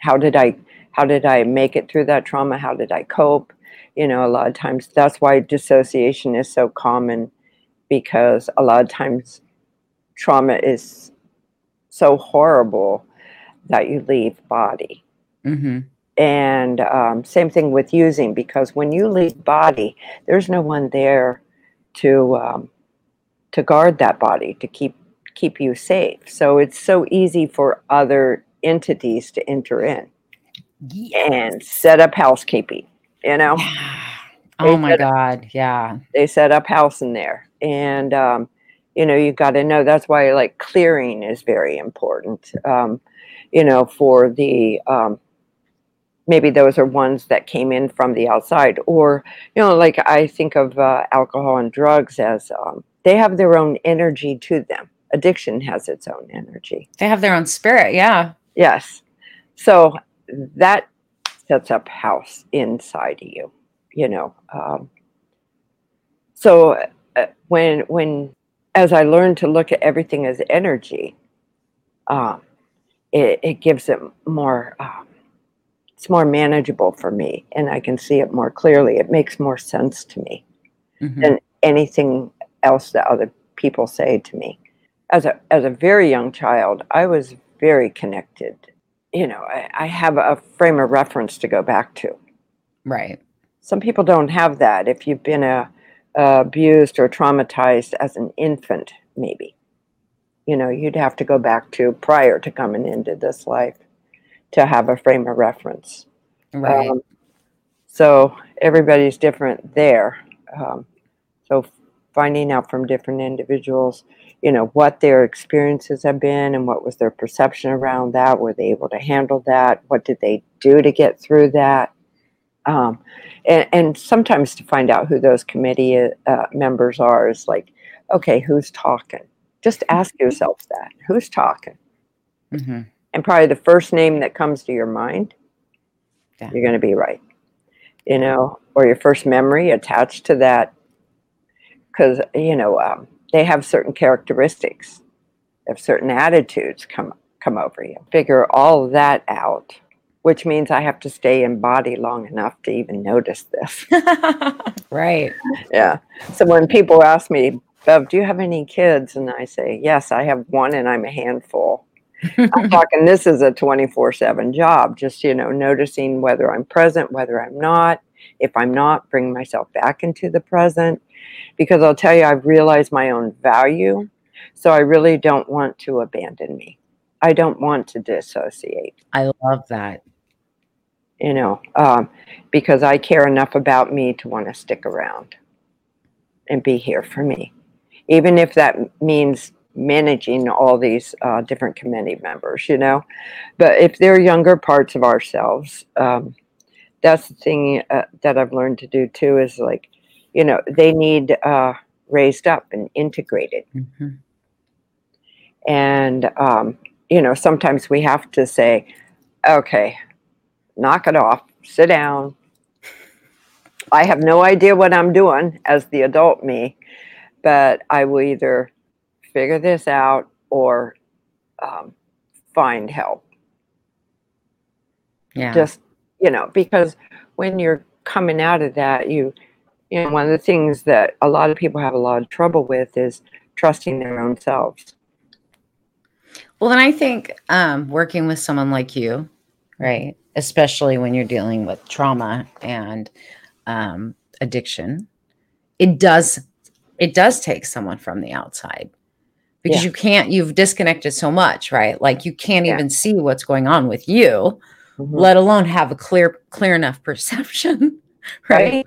[0.00, 0.56] How did i
[0.92, 2.58] how did i make it through that trauma?
[2.58, 3.52] How did i cope?
[3.94, 7.30] You know a lot of times that's why dissociation is so common
[7.88, 9.40] because a lot of times
[10.16, 11.12] trauma is
[11.96, 13.04] so horrible
[13.68, 15.04] that you leave body.
[15.44, 15.80] Hmm
[16.18, 19.94] and um, same thing with using because when you leave body
[20.26, 21.42] there's no one there
[21.92, 22.70] to um,
[23.52, 24.94] to guard that body to keep
[25.34, 26.20] keep you safe.
[26.26, 30.08] So it's so easy for other entities to enter in
[31.14, 32.86] and set up housekeeping
[33.26, 33.56] you know?
[34.58, 35.48] Oh my God.
[35.52, 35.98] Yeah.
[36.14, 37.46] they set up house in there.
[37.60, 38.48] And um,
[38.96, 43.00] you know you got to know that's why like clearing is very important um,
[43.52, 45.20] you know for the um,
[46.26, 49.22] maybe those are ones that came in from the outside or
[49.54, 53.56] you know like i think of uh, alcohol and drugs as um, they have their
[53.56, 57.94] own energy to them addiction has its own energy They have their own spirit.
[57.94, 58.32] Yeah.
[58.56, 59.02] yes
[59.54, 59.92] so
[60.56, 60.88] that
[61.46, 63.52] sets up house inside of you
[63.92, 64.90] you know um,
[66.34, 66.72] so
[67.14, 68.34] uh, when when
[68.76, 71.16] as i learned to look at everything as energy
[72.08, 72.40] um,
[73.12, 75.06] it, it gives it more um,
[75.96, 78.98] it's more manageable for me and i can see it more clearly.
[78.98, 80.44] It makes more sense to me
[81.02, 81.20] Mhm.
[81.22, 82.30] than anything
[82.62, 84.58] else that other people say to me.
[85.10, 88.56] As a as a very young child i was very connected.
[89.12, 92.08] You know i, I have a frame of reference to go back to.
[92.84, 93.18] Right.
[93.60, 94.86] some people don't have that.
[94.88, 95.66] If you've been uh,
[96.18, 99.54] uh, abused or traumatized as an infant maybe
[100.46, 103.76] you know you'd have to go back to prior to coming into this life
[104.52, 106.06] to have a frame of reference
[106.52, 106.88] Right.
[106.88, 107.02] um,
[107.96, 110.18] so everybody's different there.
[110.54, 110.84] Um,
[111.48, 111.64] so
[112.14, 114.04] finding out from different individuals,
[114.42, 118.38] you know, what their experiences have been and what was their perception around that.
[118.38, 119.82] Were they able to handle that?
[119.88, 121.92] What did they do to get through that?
[122.66, 122.98] Um,
[123.44, 125.96] and, and sometimes to find out who those committee
[126.26, 127.70] uh, members are is like,
[128.12, 129.20] okay, who's talking?
[129.62, 130.90] Just ask yourself that.
[131.08, 131.78] Who's talking?
[132.50, 132.82] hmm
[133.14, 135.32] and probably the first name that comes to your mind,
[136.38, 136.50] Yeah.
[136.52, 137.20] you're going to be right.
[138.06, 140.74] You know, or your first memory attached to that,
[141.88, 144.98] because you know um, they have certain characteristics,
[145.66, 147.96] they have certain attitudes come come over you.
[148.12, 149.74] Figure all that out,
[150.26, 153.86] which means I have to stay in body long enough to even notice this.
[154.90, 155.32] right.
[155.70, 156.00] yeah.
[156.34, 159.14] So when people ask me, Bev, do you have any kids?
[159.14, 161.86] And I say, yes, I have one, and I'm a handful.
[162.38, 167.40] I'm talking this is a 24/7 job just you know noticing whether I'm present whether
[167.40, 168.00] I'm not
[168.40, 171.00] if I'm not bring myself back into the present
[171.56, 174.08] because I'll tell you I've realized my own value
[174.54, 176.78] so I really don't want to abandon me
[177.20, 180.02] I don't want to dissociate I love that.
[181.20, 182.08] You know um,
[182.50, 185.36] because I care enough about me to want to stick around
[186.48, 187.52] and be here for me
[188.08, 193.04] even if that means managing all these uh, different committee members, you know.
[193.58, 196.34] But if they're younger parts of ourselves, um,
[197.02, 199.88] that's the thing uh, that I've learned to do too is like,
[200.32, 201.74] you know, they need uh,
[202.08, 203.64] raised up and integrated.
[203.72, 204.08] hmm
[205.68, 206.78] And, um,
[207.10, 208.86] you know, sometimes we have to say,
[209.48, 209.98] okay,
[210.76, 212.34] knock it off, sit down.
[213.92, 216.76] I have no idea what I'm doing as the adult me,
[217.42, 218.70] but I will either
[219.32, 220.96] figure this out or
[221.62, 221.94] um,
[222.54, 223.24] find help.
[225.34, 225.54] Yeah.
[225.54, 225.80] Just,
[226.20, 226.96] you know, because
[227.36, 229.34] when you're coming out of that, you,
[229.90, 232.28] you know, one of the things that a lot of people have a lot of
[232.28, 233.22] trouble with is
[233.54, 234.94] trusting their own selves.
[236.58, 239.28] Well, then I think um, working with someone like you,
[239.78, 243.10] right, especially when you're dealing with trauma and
[243.66, 245.08] um, addiction,
[245.78, 246.40] it does
[246.98, 248.88] it does take someone from the outside
[249.62, 249.86] because Yeah.
[249.88, 252.00] you can't you've disconnected so much, right?
[252.00, 252.74] Like you can't Yeah.
[252.74, 254.58] even see what's going on with you,
[254.98, 255.08] Mhm.
[255.12, 257.98] let alone have a clear clear enough perception,
[258.48, 258.72] right?
[258.72, 258.86] Right.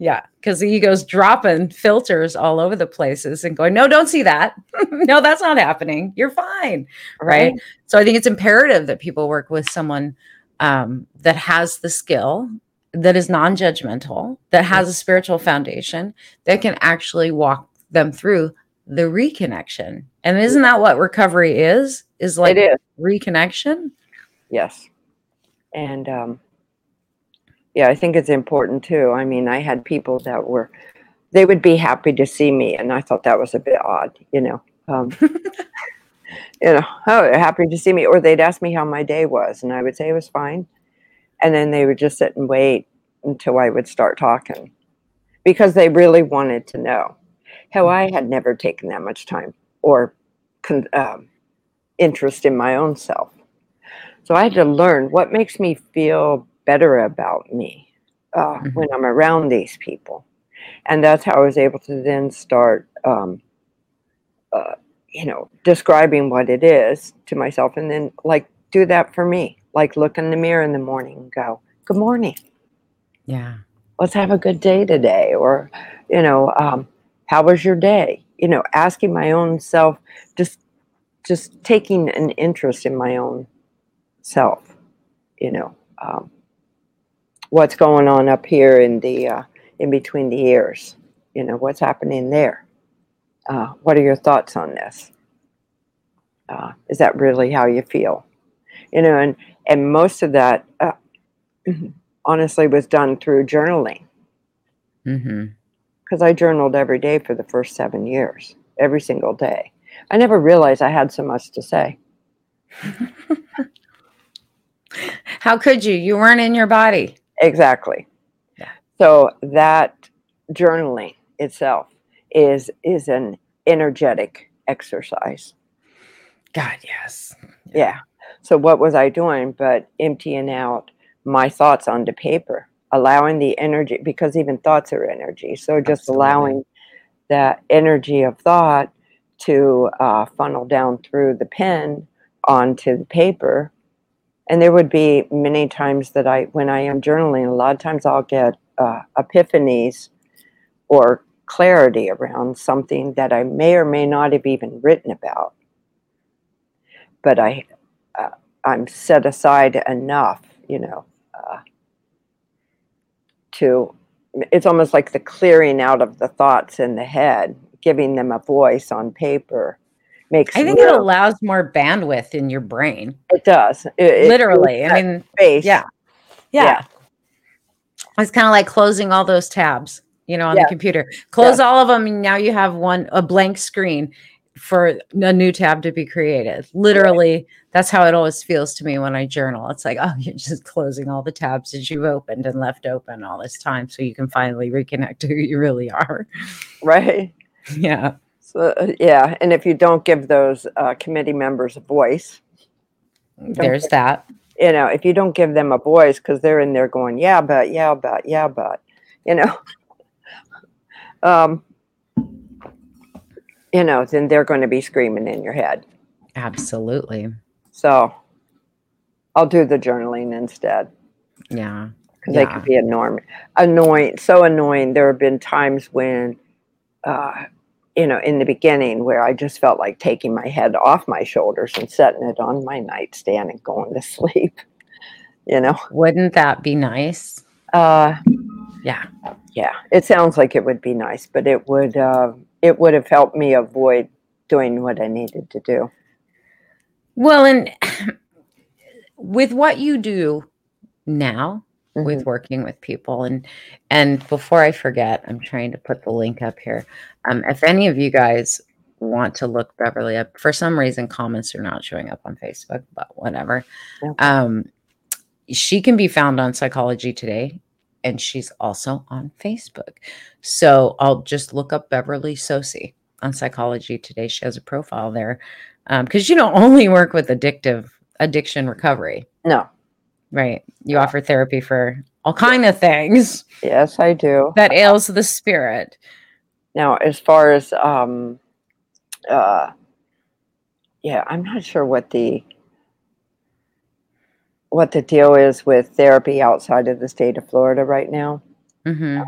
[0.00, 4.22] Yeah, because the ego's dropping filters all over the places and going, no, don't see
[4.22, 4.54] that.
[4.92, 6.12] no, that's not happening.
[6.16, 6.86] You're fine
[7.20, 7.54] right?
[7.86, 10.14] So I think it's imperative that people work with someone
[10.60, 12.50] um, that has the skill,
[12.92, 18.54] that is non-judgmental, that has a spiritual foundation, that can actually walk them through
[18.86, 20.04] the reconnection.
[20.24, 22.04] And isn't that what recovery is?
[22.18, 22.78] Is like it is.
[22.98, 23.90] reconnection?
[24.50, 24.88] Yes.
[25.74, 26.40] And, um,
[27.74, 29.10] yeah, I think it's important too.
[29.10, 30.70] I mean, I had people that were,
[31.32, 34.18] they would be happy to see me, and I thought that was a bit odd,
[34.32, 34.62] you know.
[34.88, 35.10] Um,
[36.60, 39.62] you know, oh, happy to see me, or they'd ask me how my day was,
[39.62, 40.66] and I would say it was fine,
[41.42, 42.86] and then they would just sit and wait
[43.24, 44.72] until I would start talking,
[45.44, 47.16] because they really wanted to know
[47.72, 50.14] how I had never taken that much time or
[50.62, 51.28] con- um,
[51.98, 53.30] interest in my own self.
[54.24, 57.88] So I had to learn what makes me feel better about me
[58.34, 58.74] uh, Mhm.
[58.74, 60.24] when I'm around these people.
[60.86, 63.40] And that's how I was able to then start, um,
[64.52, 64.74] uh,
[65.10, 69.58] you know, describing what it is to myself and then like do that for me.
[69.74, 72.36] Like look in the mirror in the morning and go, Good morning.
[73.26, 73.58] Yeah.
[73.98, 75.34] Let's have a good day today.
[75.34, 75.70] Or,
[76.10, 76.86] you know, um,
[77.26, 78.22] how was your day?
[78.36, 79.98] You know, asking my own self,
[80.36, 80.60] just
[81.26, 83.46] just taking an interest in my own
[84.22, 84.76] self,
[85.40, 85.74] you know.
[86.00, 86.30] Um,
[87.50, 89.42] what's going on up here in the uh,
[89.78, 90.96] in between the ears
[91.34, 92.64] you know what's happening there
[93.48, 95.10] uh, what are your thoughts on this
[96.48, 98.24] uh, is that really how you feel
[98.92, 99.36] you know and
[99.66, 100.92] and most of that uh,
[102.24, 104.04] honestly was done through journaling
[105.06, 105.46] Mm-hmm.
[106.04, 109.72] because i journaled every day for the first seven years every single day
[110.10, 111.98] i never realized i had so much to say
[115.40, 115.94] How could you?
[115.94, 117.16] You weren't in your body.
[117.40, 118.06] Exactly.
[118.58, 118.68] Yeah.
[119.00, 120.10] So that
[120.52, 121.88] journaling itself
[122.30, 125.54] is is an energetic exercise.
[126.52, 127.34] God, yes.
[127.74, 127.98] Yeah.
[128.42, 130.90] So what was I doing but emptying out
[131.24, 135.56] my thoughts onto paper, allowing the energy because even thoughts are energy.
[135.56, 136.16] So just Absolutely.
[136.16, 136.64] allowing
[137.28, 138.92] that energy of thought
[139.38, 142.06] to uh, funnel down through the pen
[142.44, 143.70] onto the paper.
[144.50, 147.80] And there would be many times that I, when I am journaling, a lot of
[147.80, 150.08] times I'll get uh, epiphanies
[150.88, 155.54] or clarity around something that I may or may not have even written about.
[157.22, 157.64] But I,
[158.18, 158.30] uh,
[158.64, 161.58] I'm set aside enough, you know, uh,
[163.52, 163.94] to.
[164.52, 168.38] It's almost like the clearing out of the thoughts in the head, giving them a
[168.38, 169.78] voice on paper,
[170.30, 170.54] makes.
[170.54, 173.18] I think it allows more bandwidth in your brain.
[173.30, 173.86] It does.
[173.96, 174.76] It- it Literally.
[174.86, 175.64] creates I mean, space.
[175.64, 175.82] yeah.
[176.52, 176.64] yeah.
[176.64, 176.84] Yeah.
[178.18, 180.62] It's kind of like closing all those tabs, you know, on Yeah.
[180.62, 181.10] the computer.
[181.32, 184.12] Close all of them and now you have one a blank screen
[184.56, 186.66] for a new tab to be created.
[186.74, 189.68] Literally, that's how it always feels to me when I journal.
[189.70, 193.24] It's like, oh, you're just closing all the tabs that you've opened and left open
[193.24, 196.26] all this time so you can finally reconnect to who you really are.
[196.82, 197.32] Right.
[197.76, 198.14] yeah.
[198.40, 202.40] So uh, yeah, and if you don't give those uh, committee members a voice,
[203.36, 204.24] There's that.
[204.58, 207.40] you know, if you don't give them a voice because they're in there going, yeah,
[207.42, 208.82] but, yeah, but, yeah, but,
[209.26, 209.58] you know,
[211.22, 211.62] um,
[213.72, 215.84] you know, then they're going to be screaming in your head.
[216.36, 217.32] Absolutely.
[217.70, 218.14] So
[219.34, 220.90] I'll do the journaling instead
[221.50, 221.88] Yeah.
[222.20, 222.52] because they Yeah.
[222.58, 223.20] can be annoying,
[223.56, 224.94] annoying, so annoying.
[224.94, 226.36] There have been times when,
[227.04, 227.44] uh,
[227.94, 231.24] you know, in the beginning where I just felt like taking my head off my
[231.24, 234.60] shoulders and setting it on my nightstand and going to sleep.
[235.46, 237.44] You know, Wouldn't that be nice?
[237.72, 238.14] uh,
[238.82, 239.06] Yeah.
[239.58, 242.32] Yeah, it sounds like it would be nice, but it would uh,
[242.62, 244.08] it would have helped me avoid
[244.48, 245.90] doing what I needed to do.
[247.16, 247.70] Well, and
[249.16, 250.44] with what you do
[251.06, 251.64] now
[251.96, 252.06] Mm-hmm.
[252.06, 253.46] with working with people and
[253.90, 256.86] and before I forget, I'm trying to put the link up here.
[257.28, 258.60] Um, if any of you guys
[259.00, 262.84] want to look Beverly up, for some reason comments are not showing up on Facebook,
[262.94, 263.64] but whatever.
[264.02, 264.14] Okay.
[264.18, 264.66] Um,
[265.50, 267.58] she can be found on Psychology Today,
[268.04, 269.96] and she's also on Facebook.
[270.40, 274.28] So I'll just look up Beverly Sosi on Psychology Today.
[274.28, 275.40] She has a profile there
[275.88, 277.90] because you don't only work with addictive
[278.20, 279.68] addiction recovery, No,
[280.32, 280.62] right?
[280.84, 284.52] You offer therapy for all kind of things yes, I do.
[284.56, 285.96] that ails the spirit.
[286.74, 288.38] Now, as far as um,
[289.28, 289.70] uh,
[291.02, 292.42] yeah, I'm not sure what the
[294.70, 298.42] what the deal is with therapy outside of the state of Florida right now.
[298.84, 299.20] hmm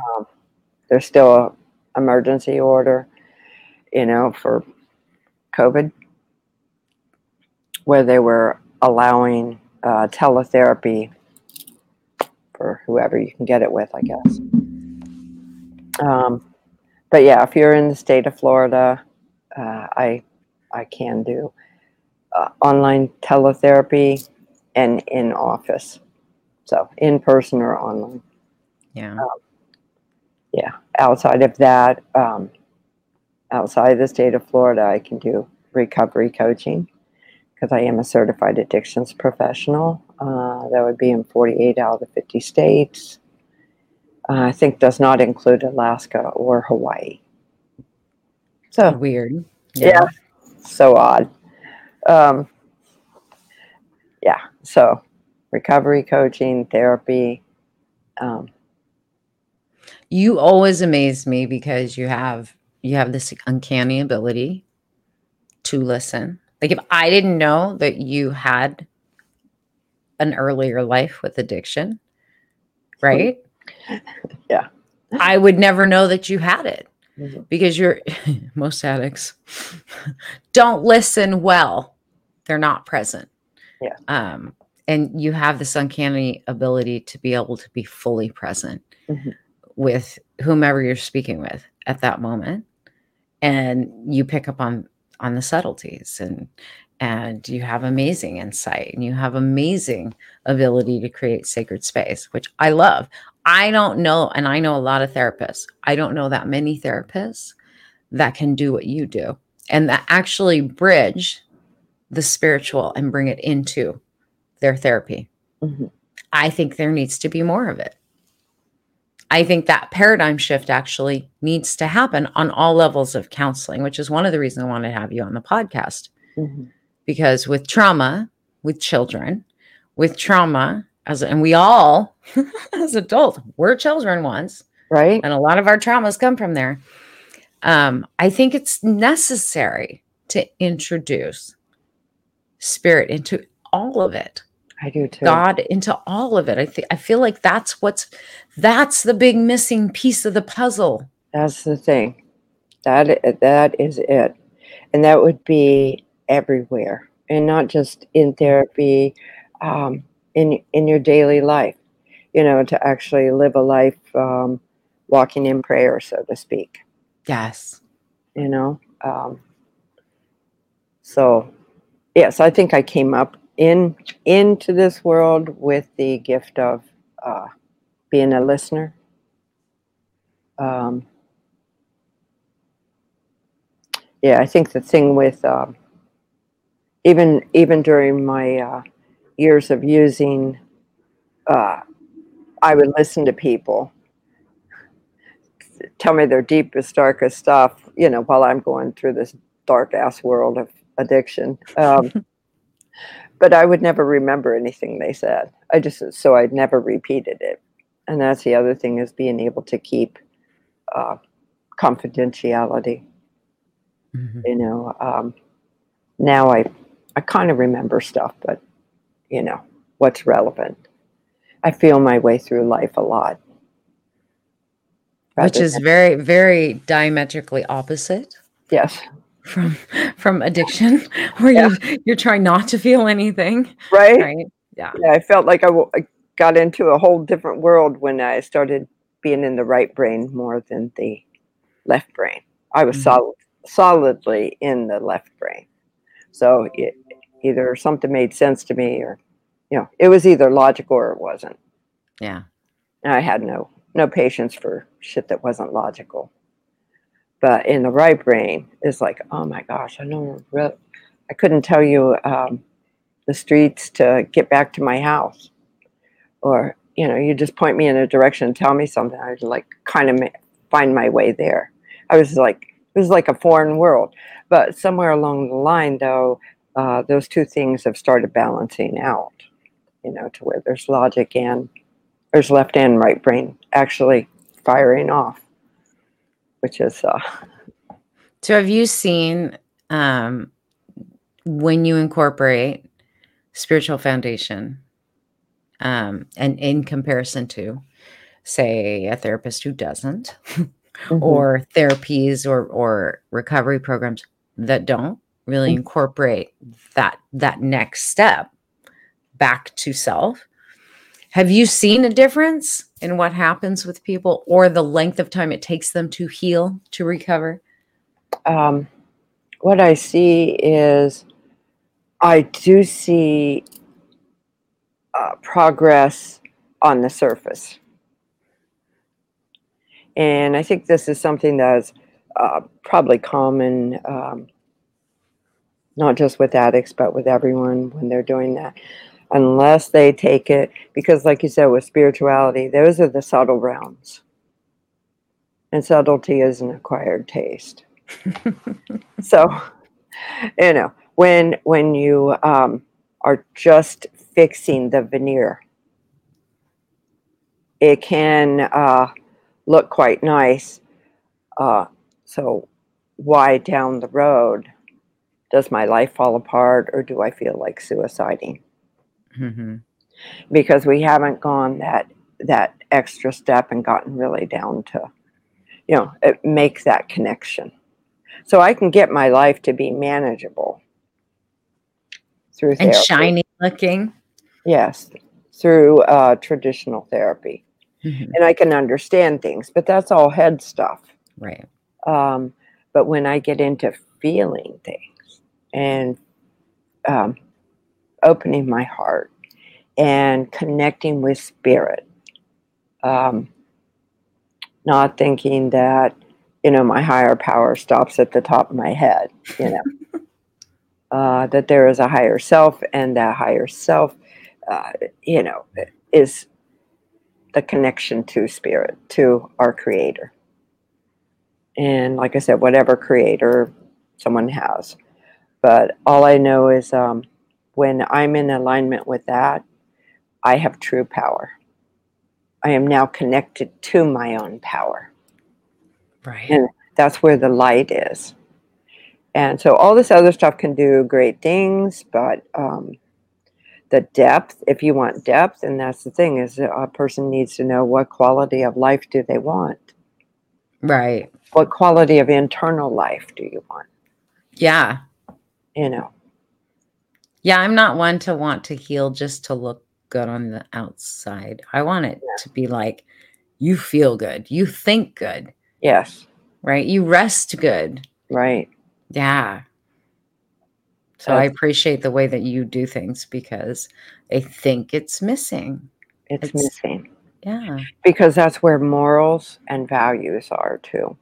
[0.88, 1.52] There's still a
[1.96, 3.06] emergency order,
[3.92, 4.64] you know, for
[5.56, 5.92] COVID,
[7.84, 11.10] where they were allowing uh, teletherapy
[12.54, 14.40] for whoever you can get it with, I guess.
[16.00, 16.44] Um,
[17.10, 19.02] but yeah, if you're in the state of Florida,
[19.56, 20.22] uh, I
[20.72, 21.52] I can do
[22.32, 24.28] uh, online teletherapy
[24.74, 26.00] and in office,
[26.64, 28.22] so in person or online.
[28.94, 29.16] Yeah.
[30.52, 32.50] yeah outside of that um,
[33.52, 36.88] outside of the state of florida i can do recovery coaching
[37.54, 42.00] because i am a certified addictions professional uh, that would be in 48 out of
[42.00, 43.18] the 50 states
[44.28, 47.20] uh, i think does not include alaska or hawaii
[48.70, 49.44] so Weird.
[49.74, 50.00] yeah,
[50.64, 51.30] so odd
[52.08, 52.48] um,
[54.20, 55.02] yeah so
[55.50, 57.42] recovery coaching therapy
[58.20, 58.48] um,
[60.10, 64.64] You always amaze me because you have you have this uncanny ability
[65.64, 66.40] to listen.
[66.62, 68.86] Like if I didn't know that you had
[70.18, 71.98] an earlier life with addiction,
[73.02, 73.38] right?
[74.48, 74.68] Yeah.
[75.18, 76.86] I would never know that you had it
[77.18, 77.48] Mhm.
[77.48, 78.00] because you're
[78.54, 79.34] most addicts
[80.52, 81.96] don't listen well.
[82.46, 83.28] They're not present.
[83.80, 83.96] Yeah.
[84.08, 84.54] Um
[84.88, 89.34] and you have this uncanny ability to be able to be fully present Mhm.
[89.76, 92.64] with whomever you're speaking with at that moment
[93.42, 94.88] and you pick up on
[95.20, 96.48] on the subtleties and
[97.02, 100.12] and you have amazing insight and you have amazing
[100.46, 103.08] ability to create sacred space which i love
[103.46, 106.78] i don't know and i know a lot of therapists i don't know that many
[106.78, 107.54] therapists
[108.12, 109.36] that can do what you do
[109.70, 111.42] and that actually bridge
[112.10, 114.00] the spiritual and bring it into
[114.60, 115.28] their therapy
[115.62, 115.90] Mhm.
[116.32, 117.94] i think there needs to be more of it
[119.32, 124.00] I think that paradigm shift actually needs to happen on all levels of counseling, which
[124.00, 126.08] is one of the reasons I wanted to have you on the podcast.
[126.36, 126.72] Mhm.
[127.06, 128.28] Because with trauma,
[128.64, 129.44] with children,
[129.94, 132.16] with trauma, as and we all,
[132.72, 136.80] as adults, we're children once, right and a lot of our traumas come from there.
[137.62, 141.54] Um, I think it's necessary to introduce
[142.60, 144.42] spirit into all of it.
[144.80, 146.58] i do too God into all of it.
[146.58, 148.06] I think I feel like that's what's
[148.56, 151.10] that's the big missing piece of the puzzle.
[151.32, 152.22] That's the thing.
[152.84, 154.34] That that is it,
[154.92, 159.14] and that would be everywhere, and not just in therapy,
[159.60, 160.04] um,
[160.34, 161.76] in in your daily life.
[162.32, 164.60] You know, to actually live a life um,
[165.08, 166.78] walking in prayer, so to speak.
[167.26, 167.80] Yes.
[168.36, 169.40] You know, um,
[171.02, 171.52] so
[172.14, 173.94] yes, I think I came up in
[174.24, 176.82] into this world with the gift of
[177.22, 177.46] uh,
[178.10, 178.94] being a listener.
[180.58, 181.06] Um,
[184.22, 185.76] yeah, I think the thing with um,
[187.04, 188.82] even even during my uh,
[189.36, 190.58] years of using,
[191.46, 191.80] uh,
[192.62, 193.92] I would listen to people
[195.98, 197.88] tell me their deepest, darkest stuff.
[197.96, 199.34] You know, while I'm going through this
[199.66, 200.68] dark ass world of
[201.00, 201.58] addiction.
[201.76, 202.10] Um,
[203.38, 205.50] but I would never remember anything they said.
[205.72, 207.60] I just so I'd never repeated it.
[208.08, 210.18] And that's the other thing is being able to keep
[210.94, 211.16] uh,
[211.78, 213.02] confidentiality
[214.16, 214.42] Mhm.
[214.44, 215.32] you know um,
[216.18, 216.64] now i
[217.14, 218.60] i kind of remember stuff but
[219.28, 219.60] you know
[219.98, 220.76] what's relevant
[221.62, 223.38] i feel my way through life a lot
[225.36, 228.34] Which is than- very, very diametrically opposite
[228.72, 229.00] yes
[229.44, 229.76] from
[230.16, 231.00] from addiction,
[231.38, 233.74] where you you're trying not to feel anything.
[233.92, 234.46] right, Right.
[234.76, 234.92] Yeah.
[235.00, 238.40] yeah i felt like I, w- I got into a whole different world when i
[238.40, 238.86] started
[239.20, 241.22] being in the right brain more than the
[241.84, 242.40] left brain
[242.74, 243.02] i was Mhm.
[243.02, 243.34] solid,
[243.66, 245.66] solidly in the left brain
[246.32, 246.94] so it,
[247.42, 249.18] either something made sense to me or
[249.70, 251.58] you know it was either logical or it wasn't
[252.20, 252.42] Yeah.
[253.02, 256.30] And I had no no patience for shit that wasn't logical.
[257.40, 261.82] But in the right brain, it's like, oh my gosh, I know, I couldn't tell
[261.82, 262.62] you um,
[263.26, 265.50] the streets to get back to my house,
[266.42, 269.18] or you know, you just point me in a direction and tell me something.
[269.18, 270.28] I'd like kind of
[270.70, 271.72] find my way there.
[272.10, 274.14] I was like, it was like a foreign world.
[274.48, 276.40] But somewhere along the line, though,
[276.76, 279.32] uh, those two things have started balancing out.
[280.04, 281.68] You know, to where there's logic and
[282.32, 284.28] there's left and right brain actually
[284.64, 285.40] firing off,
[286.60, 287.18] which is uh,
[288.42, 289.58] So have you seen
[289.90, 290.50] um
[291.44, 292.84] when you incorporate
[293.52, 294.78] spiritual foundation
[295.80, 297.82] um and in comparison to
[298.44, 301.22] say a therapist who doesn't mhm.
[301.22, 304.22] or therapies or or recovery programs
[304.56, 305.78] that don't really Mm.
[305.78, 306.50] incorporate
[306.94, 308.50] that that next step
[309.34, 310.46] back to self
[311.30, 315.52] have you seen a difference in what happens with people or the length of time
[315.52, 317.60] it takes them to heal to recover
[318.46, 318.88] um,
[319.60, 321.24] what I see is
[322.20, 323.64] I do see
[325.18, 326.40] uh, progress
[326.82, 327.78] on the surface.
[330.16, 331.92] And I think this is something that's
[332.36, 334.48] uh, probably common, um,
[335.96, 338.76] not just with addicts, but with everyone when they're doing that.
[339.32, 344.22] Unless they take it, because, like you said, with spirituality, those are the subtle realms.
[345.72, 347.84] And subtlety is an acquired taste.
[349.20, 349.48] so,
[350.58, 352.82] you know, when when you um,
[353.20, 355.60] are just fixing the veneer,
[357.78, 359.08] it can uh,
[359.66, 360.80] look quite nice.
[361.56, 361.86] Uh,
[362.24, 362.68] so,
[363.16, 364.66] why down the road
[365.52, 368.60] does my life fall apart, or do I feel like suiciding?
[369.38, 369.76] Mm-hmm.
[370.52, 372.10] Because we haven't gone that
[372.40, 375.10] that extra step and gotten really down to,
[375.86, 377.70] you know, it, make that connection.
[378.46, 380.80] So I can get my life to be manageable
[382.52, 383.04] through And therapy.
[383.04, 384.12] shiny looking.
[384.64, 385.10] Yes,
[385.52, 387.64] through uh, traditional therapy.
[388.04, 388.30] Mhm.
[388.34, 391.02] And I can understand things, but that's all head stuff.
[391.38, 391.66] Right.
[392.06, 392.54] Um,
[392.92, 396.18] but when I get into feeling things and
[397.06, 397.36] um,
[398.22, 399.30] opening my heart
[399.96, 402.06] and connecting with spirit,
[403.02, 403.48] um,
[404.84, 406.16] not thinking that,
[406.64, 410.20] you know, my higher power stops at the top of my head, you know,
[411.10, 414.14] uh, that there is a higher self and that higher self,
[414.70, 414.92] uh,
[415.22, 415.64] you know,
[416.12, 416.46] is
[417.54, 420.32] the connection to spirit, to our creator.
[421.76, 423.72] And like I said, whatever creator
[424.16, 424.96] someone has.
[425.62, 427.24] But all I know is um,
[427.74, 429.64] when I'm in alignment with that,
[430.42, 431.50] I have true power.
[432.64, 435.12] I am now connected to my own power.
[436.24, 436.50] Right.
[436.50, 438.34] And that's where the light is.
[439.34, 442.92] And so all this other stuff can do great things, but um,
[443.90, 447.64] the depth, if you want depth, and that's the thing, is a person needs to
[447.64, 449.94] know what quality of life do they want?
[450.82, 451.30] Right.
[451.52, 453.86] What quality of internal life do you want?
[454.54, 454.98] Yeah.
[455.76, 456.12] You know,
[457.42, 457.60] Yeah.
[457.60, 461.62] I'm not one to want to heal just to look good on the outside.
[461.72, 463.04] I want it to be like
[463.58, 466.26] you feel good, you think good, yes,
[466.62, 466.84] right?
[466.86, 468.06] You rest good.
[468.30, 468.68] right.
[469.10, 469.62] Yeah.
[471.18, 473.88] So I appreciate the way that you do things because
[474.32, 475.90] I think it's missing.
[476.30, 477.10] It's, It's- missing
[477.44, 477.78] Yeah.
[478.04, 481.16] because that's where morals and values are too.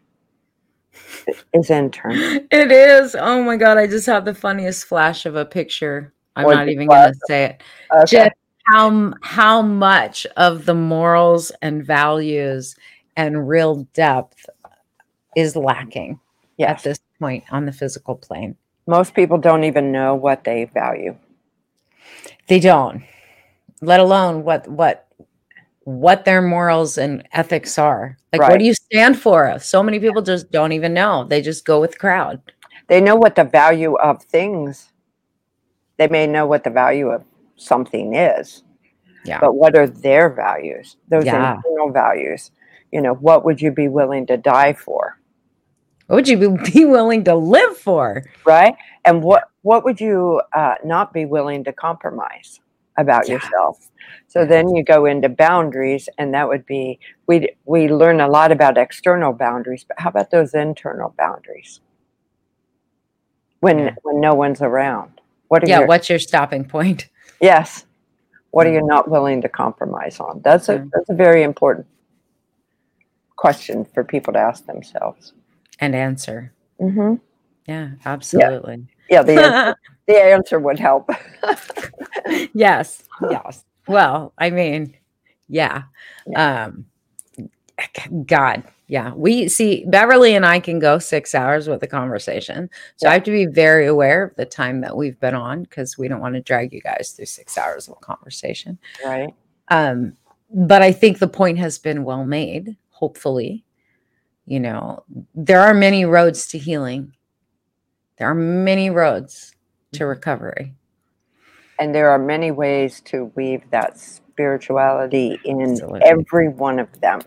[1.27, 2.41] It- Is internal.
[2.51, 3.15] It is.
[3.19, 3.79] Oh my God.
[3.79, 6.13] I just have the funniest flash of a picture.
[6.37, 7.63] I'm What'd not even going to say it.
[7.93, 8.05] Okay.
[8.07, 8.31] Just
[8.67, 12.77] how, how much of the morals and values
[13.17, 14.49] and real depth
[15.37, 16.21] is lacking
[16.61, 18.57] at this point on the physical plane.
[18.87, 21.17] Most people don't even know what they value.
[22.47, 23.03] They don't,
[23.83, 25.08] let alone what, what,
[25.89, 28.19] what their morals and ethics are.
[28.31, 29.59] Like, what do you stand for?
[29.59, 31.25] So many people just don't even know.
[31.25, 32.43] They just go with the crowd.
[32.89, 34.93] They know what the value of things.
[35.97, 37.25] They may know what the value of
[37.57, 38.65] something is,
[39.25, 39.41] Yeah.
[39.41, 40.97] but what are their values?
[41.09, 41.55] Those Yeah.
[41.57, 42.51] internal values.
[42.93, 45.19] You know, what would you be willing to die for?
[46.07, 48.25] What would you be- be willing to live for?
[48.45, 48.75] right
[49.07, 52.61] and what what would you uh, not be willing to compromise
[52.99, 53.35] about Yeah.
[53.35, 53.91] yourself
[54.27, 54.47] so Yeah.
[54.47, 58.77] then you go into boundaries and that would be we we learn a lot about
[58.77, 61.81] external boundaries but how about those internal boundaries
[63.61, 63.95] when Yeah.
[64.03, 65.79] when no one's around what are Yeah.
[65.79, 67.09] your What's your stopping point?
[67.41, 67.87] yes
[68.51, 71.87] what are you not willing to compromise on that's a that's a very important
[73.37, 75.33] question for people to ask themselves
[75.79, 76.53] And answer.
[76.81, 77.15] hmm
[77.67, 78.87] Yeah, absolutely.
[79.09, 79.77] yeah the answer,
[80.09, 81.09] the answer would help
[82.53, 83.05] yes.
[83.31, 83.65] Yes.
[83.87, 84.97] Well, I mean,
[85.49, 85.85] yeah.
[86.35, 86.87] Um
[88.27, 89.13] God, yeah.
[89.15, 92.71] We see Beverly and I can go six hours with a conversation.
[92.97, 95.97] So I have to be very aware of the time that we've been on because
[95.99, 98.79] we don't want to drag you guys through six hours of a conversation.
[99.05, 99.35] right
[99.69, 100.17] Um,
[100.53, 103.65] but I think the point has been well made, hopefully.
[104.47, 105.05] You know,
[105.35, 107.13] there are many roads to healing.
[108.17, 109.55] There are many roads
[109.93, 110.09] to Mm-hmm.
[110.09, 110.75] recovery.
[111.79, 116.01] And there are many ways to weave that spirituality in Absolutely.
[116.03, 117.21] every one of them.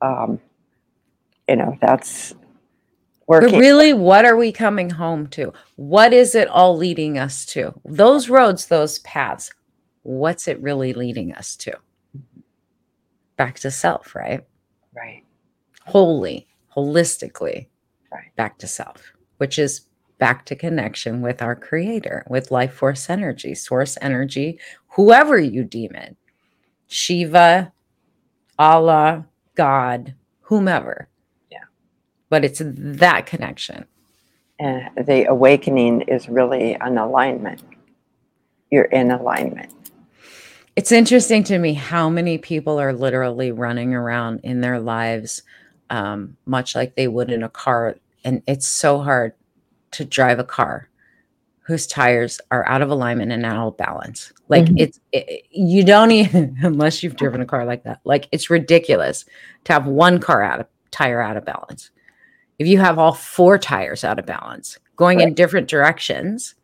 [0.00, 0.40] Um,
[1.48, 2.34] you know, that's
[3.38, 3.60] But working.
[3.60, 5.52] really, what are we coming home to?
[5.76, 7.74] What is it all leading us to?
[7.84, 9.52] Those roads, those paths,
[10.02, 11.76] what's it really leading us to?
[13.36, 14.44] Back to self, right?
[14.96, 15.22] right.
[15.84, 17.68] Wholly, holistically,
[18.12, 18.34] Right.
[18.36, 19.82] back to self, which is
[20.18, 24.58] back to connection with our creator, with life force energy, source energy,
[24.88, 26.16] whoever you deem it
[26.88, 27.72] Shiva,
[28.58, 31.08] Allah, God, whomever.
[31.50, 31.64] Yeah.
[32.28, 33.86] But it's that connection.
[34.58, 37.62] And the awakening is really an alignment.
[38.70, 39.72] You're in alignment.
[40.76, 45.42] It's interesting to me how many people are literally running around in their lives,
[45.90, 47.96] um, much like they would in a car.
[48.24, 49.32] And it's so hard
[49.92, 50.88] to drive a car
[51.60, 54.32] whose tires are out of alignment and out of balance.
[54.48, 54.80] Like Mhm.
[54.80, 58.00] it's, it, you don't even, unless you've driven a car like that.
[58.04, 59.24] Like it's ridiculous
[59.64, 61.90] to have one car out of tire out of balance.
[62.58, 66.54] If you have all four tires out of balance going in different directions,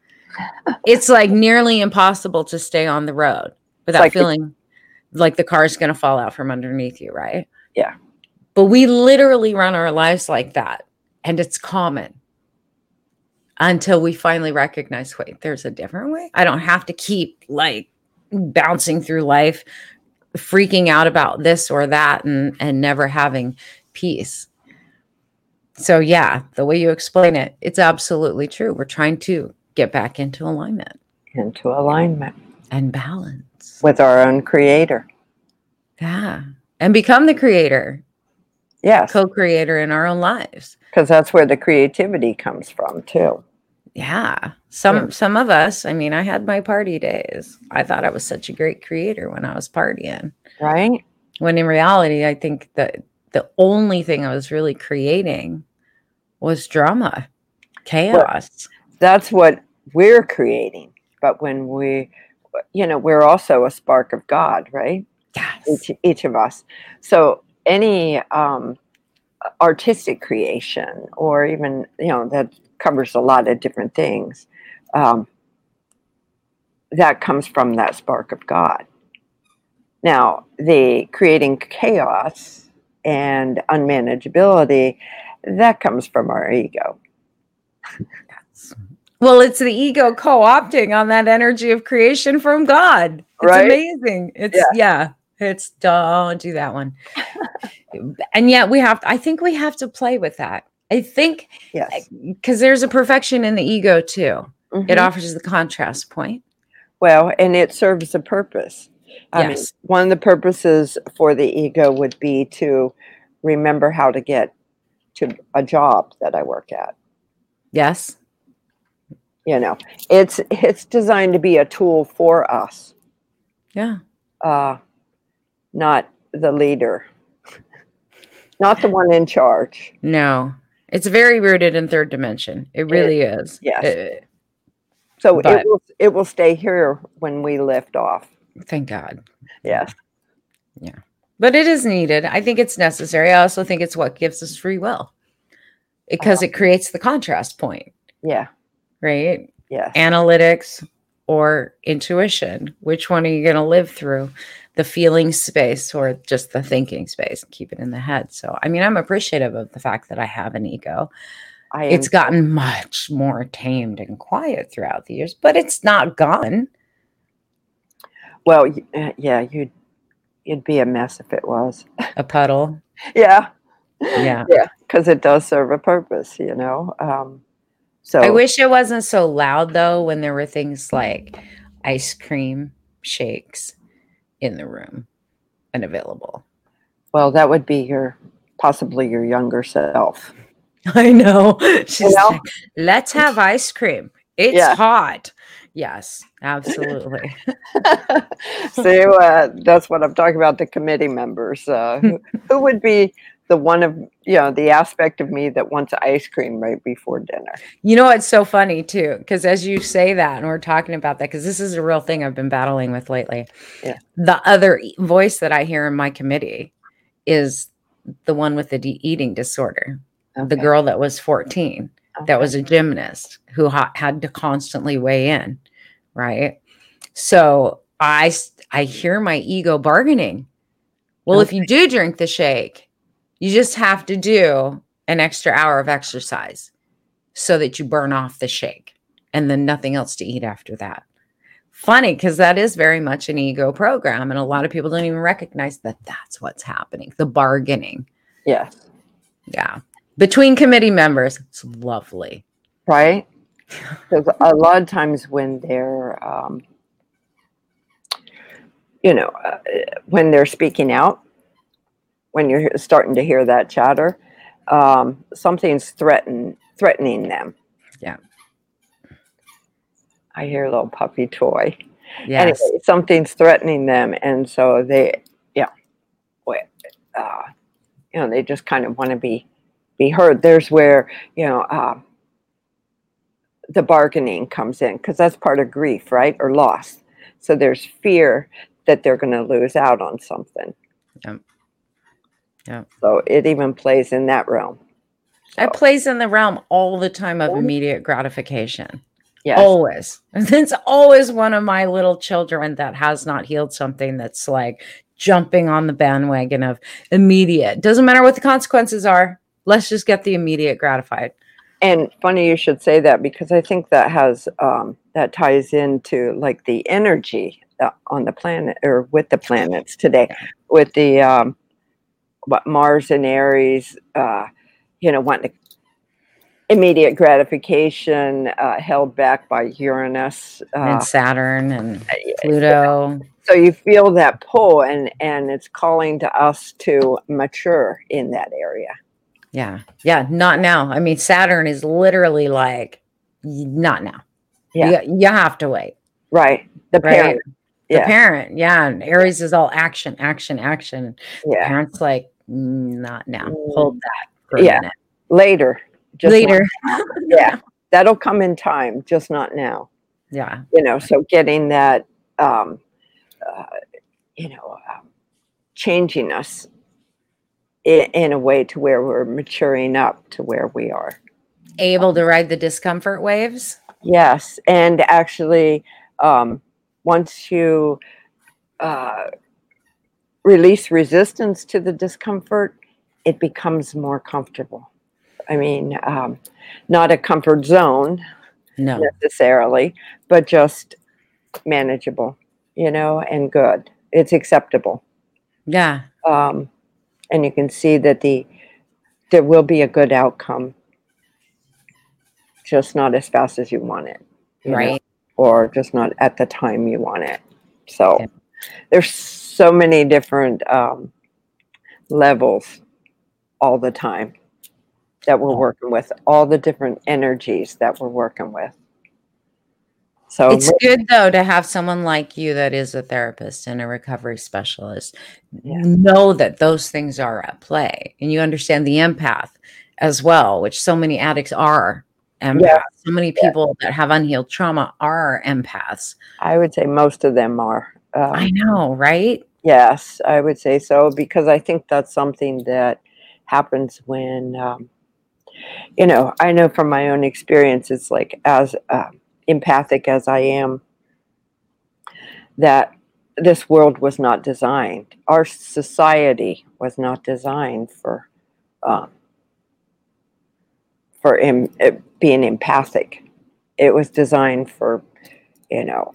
[0.86, 3.52] it's like nearly impossible to stay on the road
[3.86, 4.54] without like feeling
[5.12, 7.46] like the car is going to fall out from underneath you, right?
[7.74, 7.96] Yeah.
[8.54, 10.84] But we literally run our lives like that,
[11.24, 12.14] and it's common
[13.60, 16.30] until we finally recognize wait, there's a different way.
[16.34, 17.88] I don't have to keep like
[18.32, 19.64] bouncing through life,
[20.36, 23.56] freaking out about this or that, and, and never having
[23.92, 24.46] peace.
[25.74, 28.72] So, yeah, the way you explain it, it's absolutely true.
[28.72, 31.00] We're trying to get back into alignment
[31.34, 32.34] Into alignment
[32.70, 33.80] and balance.
[33.82, 35.06] with our own creator.
[36.00, 36.42] Yeah.
[36.80, 38.02] And become the creator,
[38.82, 40.76] Yes, co creator in our own lives.
[40.90, 43.42] because that's where the creativity comes from too.
[43.94, 44.52] Yeah.
[44.70, 45.08] Some Yeah.
[45.10, 47.58] some of us, I mean, I had my party days.
[47.70, 50.32] I thought I was such a great creator when I was partying.
[50.60, 51.04] Right?
[51.38, 53.02] When in reality, I think that
[53.32, 55.64] the only thing I was really creating
[56.40, 57.28] was drama,
[57.84, 58.68] chaos.
[58.98, 59.60] That's what
[59.94, 60.92] we're creating.
[61.20, 62.10] But when we,
[62.72, 65.04] you know, we're also a spark of God, right?
[65.36, 65.68] yes.
[65.68, 66.64] Each, each of us.
[67.00, 68.76] So any um,
[69.60, 74.46] artistic creation, or even, you know, that covers a lot of different things,
[74.94, 75.26] um,
[76.90, 78.86] that comes from that spark of God.
[80.02, 82.68] Now, the creating chaos
[83.04, 84.98] and unmanageability,
[85.44, 86.98] that comes from our ego.
[89.20, 93.24] Well, it's the ego co-opting on that energy of creation from God.
[93.40, 93.64] It's Right?
[93.64, 94.32] amazing.
[94.34, 94.64] It's Yeah.
[94.74, 95.12] yeah.
[95.42, 96.94] It's don't do that one.
[98.34, 100.64] and yet we have I think we have to play with that.
[100.90, 102.08] I think Yes.
[102.08, 104.52] because there's a perfection in the ego too.
[104.72, 104.98] It Mhm.
[104.98, 106.42] offers the contrast point.
[107.00, 108.88] Well, and it serves a purpose.
[109.32, 109.72] I mean, Yes.
[109.82, 112.94] one of the purposes for the ego would be to
[113.42, 114.54] remember how to get
[115.14, 116.94] to a job that I work at.
[117.72, 118.16] Yes.
[119.44, 119.76] You know,
[120.08, 122.94] it's it's designed to be a tool for us,
[123.74, 123.98] Yeah.
[124.42, 124.76] uh,
[125.72, 127.06] not the leader,
[128.60, 129.92] not the one in charge.
[130.02, 130.54] No.
[130.88, 132.68] It's very rooted in third dimension.
[132.74, 133.58] It really is.
[133.62, 133.84] yes.
[133.84, 134.24] Uh,
[135.18, 138.28] So But- it will it will stay here when we lift off.
[138.66, 139.22] thank God.
[139.62, 139.94] Yes.
[140.80, 140.96] Yeah.
[141.38, 142.24] But it is needed.
[142.24, 143.30] I think it's necessary.
[143.30, 145.12] I also think it's what gives us free will
[146.10, 147.92] because it creates the contrast point,
[148.22, 148.48] Yeah.
[149.00, 149.52] right?
[149.70, 149.90] Yeah.
[149.94, 150.86] Analytics
[151.28, 152.74] or intuition.
[152.80, 154.30] Which one are you going to live through?
[154.74, 157.42] The feeling space or just the thinking space?
[157.42, 158.32] And keep it in the head.
[158.32, 161.10] So, I mean, I'm appreciative of the fact that I have an ego.
[161.72, 166.68] I It's gotten much more tamed and quiet throughout the years, but it's not gone.
[168.46, 168.66] well.
[168.94, 169.40] uh, Yeah.
[169.40, 169.70] You'd
[170.44, 171.84] you'd be a mess if it was.
[172.16, 172.80] A puddle.
[173.14, 173.48] Yeah.
[174.00, 174.44] Yeah.
[174.50, 177.40] yeah because it does serve a purpose you know um
[178.02, 181.38] so I wish it wasn't so loud though when there were things like
[181.84, 183.74] ice cream shakes
[184.42, 185.06] in the room
[185.72, 186.44] and available.
[187.14, 188.18] well that would be your
[188.60, 190.34] possibly your younger self
[190.94, 191.58] I know.
[191.86, 192.28] She's know?
[192.30, 192.40] like,
[192.76, 194.10] let's have ice cream.
[194.36, 194.74] It's Yeah.
[194.74, 195.32] hot.
[195.74, 197.34] Yes, absolutely.
[198.72, 198.90] so
[199.22, 203.14] uh, that's what i'm talking about the committee members uh, who, who would be
[203.52, 207.20] the one of you know the aspect of me that wants ice cream right before
[207.20, 207.52] dinner.
[207.82, 211.18] You know, it's so funny too, because as you say that, and we're talking about
[211.18, 213.46] that, because this is a real thing I've been battling with lately.
[213.84, 213.98] Yeah.
[214.16, 216.72] The other voice that I hear in my committee
[217.26, 217.68] is
[218.24, 220.00] the one with the de- eating disorder,
[220.34, 221.90] the girl that was 14.
[222.26, 225.58] that was a gymnast who ha- had to constantly weigh in
[226.14, 226.58] right?
[227.12, 228.32] So i
[228.72, 230.46] i hear my ego bargaining.
[231.26, 232.88] Well if you do drink the shake
[233.42, 236.70] you just have to do an extra hour of exercise
[237.34, 238.94] so that you burn off the shake
[239.32, 241.02] and then nothing else to eat after that.
[241.72, 245.04] Funny because that is very much an ego program and a lot of people don't
[245.04, 248.06] even recognize that that's what's happening the bargaining.
[248.46, 248.70] Yeah.
[249.48, 249.80] yeah.
[250.18, 252.44] Between committee members it's lovely.
[252.86, 253.26] Right?
[254.08, 256.62] Because a lot of times when they're um,
[259.02, 259.58] you know uh,
[260.06, 261.22] when they're speaking out
[262.32, 264.18] when you're starting to hear that chatter,
[264.68, 267.54] um, something's threaten threatening them.
[268.00, 268.16] Yeah.
[270.34, 271.76] I hear a little puppy toy.
[272.26, 272.60] Yes.
[272.62, 275.22] Anyway, something's threatening them, and so they,
[275.54, 275.68] yeah,
[276.46, 276.64] wait,
[277.14, 277.42] uh,
[278.12, 279.46] you know, they just kind of want to be
[279.98, 280.42] be heard.
[280.42, 281.98] There's where you know uh,
[283.68, 286.98] the bargaining comes in because that's part of grief, right, or loss.
[287.40, 288.48] So there's fear
[288.86, 290.74] that they're going to lose out on something.
[291.24, 291.40] Yep.
[292.66, 292.88] Yep.
[293.00, 294.78] So it even plays in that realm.
[295.58, 299.02] It plays in the realm all the time of immediate gratification.
[299.44, 299.58] yes.
[299.58, 300.20] Always.
[300.34, 304.82] It's always one of my little children that has not healed something that's like
[305.16, 307.80] jumping on the bandwagon of immediate.
[307.80, 309.40] Doesn't matter what the consequences are.
[309.66, 311.32] Let's just get the immediate gratified.
[311.82, 316.32] And funny you should say that because I think that has um, that ties into
[316.38, 320.28] like the energy uh, on the planet or with the planets today,
[320.70, 321.56] with the um,
[322.46, 324.46] what Mars and Aries, uh,
[325.00, 325.52] you know, wanting
[326.68, 330.62] immediate gratification uh, held back by Uranus.
[330.74, 332.04] Uh, and Saturn and
[332.40, 333.20] Pluto.
[333.42, 338.50] so you feel that pull, and and it's calling to us to mature in that
[338.58, 338.88] area.
[339.52, 339.80] Yeah.
[340.02, 340.26] Yeah.
[340.30, 340.90] Not now.
[340.90, 343.02] I mean, Saturn is literally like,
[343.44, 344.22] not now.
[344.74, 345.02] Yeah.
[345.02, 345.96] You, you have to wait.
[346.30, 347.16] Right, the Right.
[347.16, 347.40] parent.
[347.90, 348.56] The Yeah, parent.
[348.56, 348.86] Yeah.
[348.86, 351.14] And Aries is all action, action, action.
[351.44, 351.68] yeah.
[351.68, 353.46] Parents like, "Mm, not now.
[353.46, 353.74] Mm.
[353.74, 354.80] Hold that for a Yeah.
[354.80, 354.92] minute.
[355.30, 355.80] Later.
[356.18, 356.62] just Later.
[357.28, 357.58] yeah
[357.90, 359.88] that'll come in time just not now
[360.30, 360.60] Yeah.
[360.72, 362.04] you know so getting that
[362.38, 362.78] um
[363.48, 363.64] uh,
[364.36, 365.08] you know um,
[365.74, 366.68] changing us
[367.84, 371.18] in, in a way to where we're maturing up to where we are
[371.78, 373.78] Able to ride the discomfort waves.
[374.02, 375.82] yes and actually
[376.18, 376.60] um
[377.04, 377.98] once you
[378.80, 379.24] uh
[380.44, 382.74] release resistance to the discomfort
[383.24, 384.90] it becomes more comfortable
[385.48, 386.38] i mean um
[386.88, 388.24] not a comfort zone
[388.78, 388.98] No.
[388.98, 389.94] necessarily,
[390.28, 390.94] but just
[391.66, 392.36] manageable,
[392.74, 393.90] you know, and good.
[394.12, 395.02] It's acceptable.
[395.66, 396.00] Yeah.
[396.26, 396.70] Um,
[397.30, 398.46] and you can see that the
[399.30, 400.74] there will be a good outcome,
[402.64, 404.20] just not as fast as you want it,
[404.64, 405.02] you know, Right.
[405.36, 407.40] or just not at the time you want it.
[407.88, 408.26] So Yeah.
[408.90, 409.10] there's
[409.52, 411.12] so many different um,
[412.08, 412.80] levels
[413.60, 414.34] all the time
[415.26, 418.72] that we're working with, all the different energies that we're working with.
[420.28, 423.86] So It's good though to have someone like you that is a therapist and a
[423.86, 425.14] recovery specialist
[425.62, 425.82] Yeah.
[425.82, 429.50] know that those things are at play and you understand the empath
[429.98, 432.06] as well, which so many addicts are
[432.40, 432.62] empaths.
[432.62, 432.82] Yeah.
[433.04, 436.14] So many people that have unhealed trauma are empaths.
[436.40, 437.94] I would say most of them are.
[438.14, 439.42] Um, I know, right?
[439.62, 443.00] Yes, I would say so because I think that's something that
[443.46, 444.88] happens when, um,
[445.96, 449.10] you know, I know from my own experience, it's like as uh,
[449.46, 450.80] empathic as I am,
[452.58, 452.92] that
[453.36, 455.14] this world was not designed.
[455.28, 458.28] Our society was not designed for
[458.82, 459.10] um,
[461.20, 463.22] for em- uh, being empathic.
[463.78, 465.02] It was designed for,
[465.70, 466.14] you know,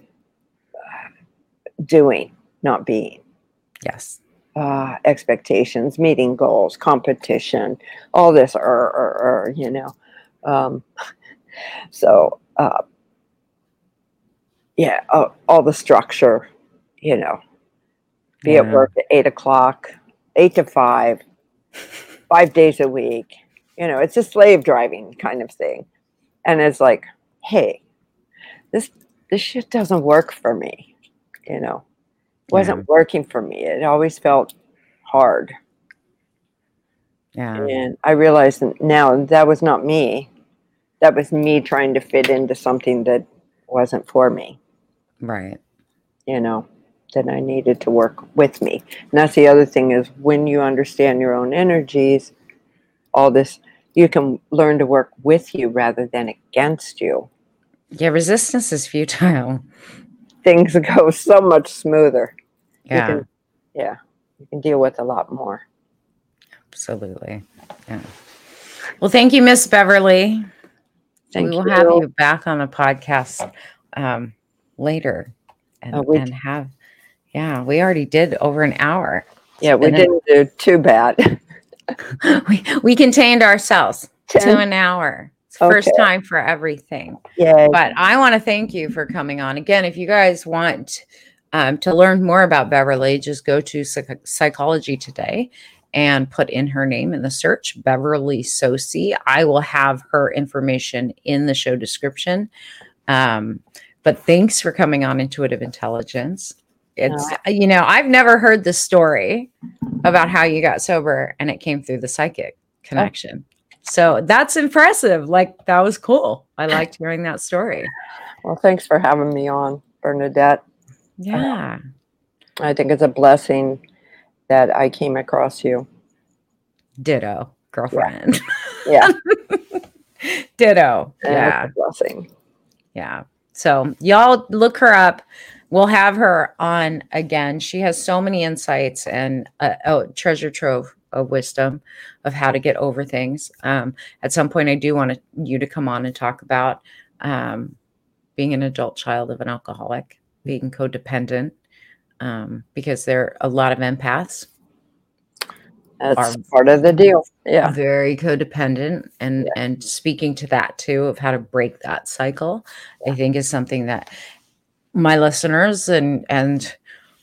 [1.84, 3.20] doing, not being
[3.84, 4.20] Yes.
[4.56, 7.78] uh, expectations, meeting goals, competition,
[8.12, 9.94] all this, or, or, or you know.
[10.44, 10.82] Um,
[11.90, 12.82] so, uh,
[14.76, 16.48] yeah, uh, all the structure,
[17.00, 17.40] you know,
[18.42, 19.90] be at work at eight o'clock,
[20.36, 21.20] eight to five,
[22.28, 23.34] five days a week.
[23.76, 25.86] You know, it's a slave driving kind of thing.
[26.44, 27.04] And it's like,
[27.44, 27.82] hey,
[28.72, 28.90] this
[29.30, 30.96] this shit doesn't work for me.
[31.48, 31.82] You know,
[32.50, 33.64] wasn't working for me.
[33.64, 34.54] It always felt
[35.02, 35.54] hard.
[37.32, 37.64] Yeah.
[37.66, 40.30] And I realized now that was not me.
[41.00, 43.24] That was me trying to fit into something that
[43.68, 44.58] wasn't for me,
[45.20, 45.58] Right.
[46.26, 46.66] you know,
[47.14, 48.82] that I needed to work with me.
[49.02, 52.32] And that's the other thing is when you understand your own energies,
[53.14, 53.60] all this,
[53.94, 57.28] you can learn to work with you rather than against you.
[57.90, 58.08] Yeah.
[58.08, 59.60] Resistance is futile.
[60.44, 62.34] Things go so much smoother.
[62.84, 63.06] You Yeah.
[63.06, 63.28] can-
[63.74, 63.96] yeah.
[64.38, 65.62] You can deal with a lot more.
[66.72, 67.42] Absolutely.
[67.88, 68.00] Yeah.
[69.00, 70.44] Well, thank you, Miss Beverly.
[71.32, 71.70] Thank we will you.
[71.70, 73.52] have you back on a podcast
[73.96, 74.32] um,
[74.78, 75.32] later
[75.82, 76.70] and, Oh, and have,
[77.34, 79.26] yeah, we already did over an hour.
[79.60, 81.40] Yeah, we didn't do too bad.
[82.48, 85.32] we, we contained ourselves to an hour.
[85.60, 86.02] It's first Okay.
[86.02, 87.16] time for everything.
[87.36, 87.68] Yeah.
[87.70, 89.56] But I want to thank you for coming on.
[89.56, 91.04] Again, if you guys want
[91.52, 95.50] um, to learn more about Beverly, just go to Psych- Psychology Today
[95.94, 99.16] and put in her name in the search, Beverly Sosi.
[99.26, 102.50] I will have her information in the show description.
[103.08, 103.60] Um,
[104.02, 106.54] but thanks for coming on Intuitive Intelligence.
[106.96, 109.50] It's, you know, I've never heard the story
[110.04, 113.44] about how you got sober and it came through the psychic connection.
[113.82, 115.28] So that's impressive.
[115.28, 116.46] Like, that was cool.
[116.58, 117.88] I liked hearing that story.
[118.44, 120.62] Well, thanks for having me on, Bernadette.
[121.16, 121.74] Yeah.
[121.74, 121.94] Um,
[122.60, 123.86] I think it's a blessing
[124.48, 125.86] that I came across you.
[127.00, 128.40] Ditto, girlfriend.
[128.86, 129.08] Yeah,
[130.56, 131.14] Ditto.
[131.24, 131.66] and Yeah.
[131.74, 132.30] blessing.
[132.94, 133.24] Yeah.
[133.52, 135.22] So y'all look her up.
[135.70, 137.60] We'll have her on again.
[137.60, 141.80] She has so many insights and a, a treasure trove of wisdom
[142.24, 143.50] of how to get over things.
[143.62, 146.82] Um, at some point, I do want to, you to come on and talk about
[147.20, 147.76] um,
[148.36, 151.52] being an adult child of an alcoholic, being codependent,
[152.20, 154.46] um, because there are a lot of empaths
[156.00, 157.24] That's part of the deal.
[157.44, 162.66] Yeah, very codependent and and speaking to that too of how to break that cycle
[163.06, 164.10] i think is something that
[164.92, 166.76] my listeners and and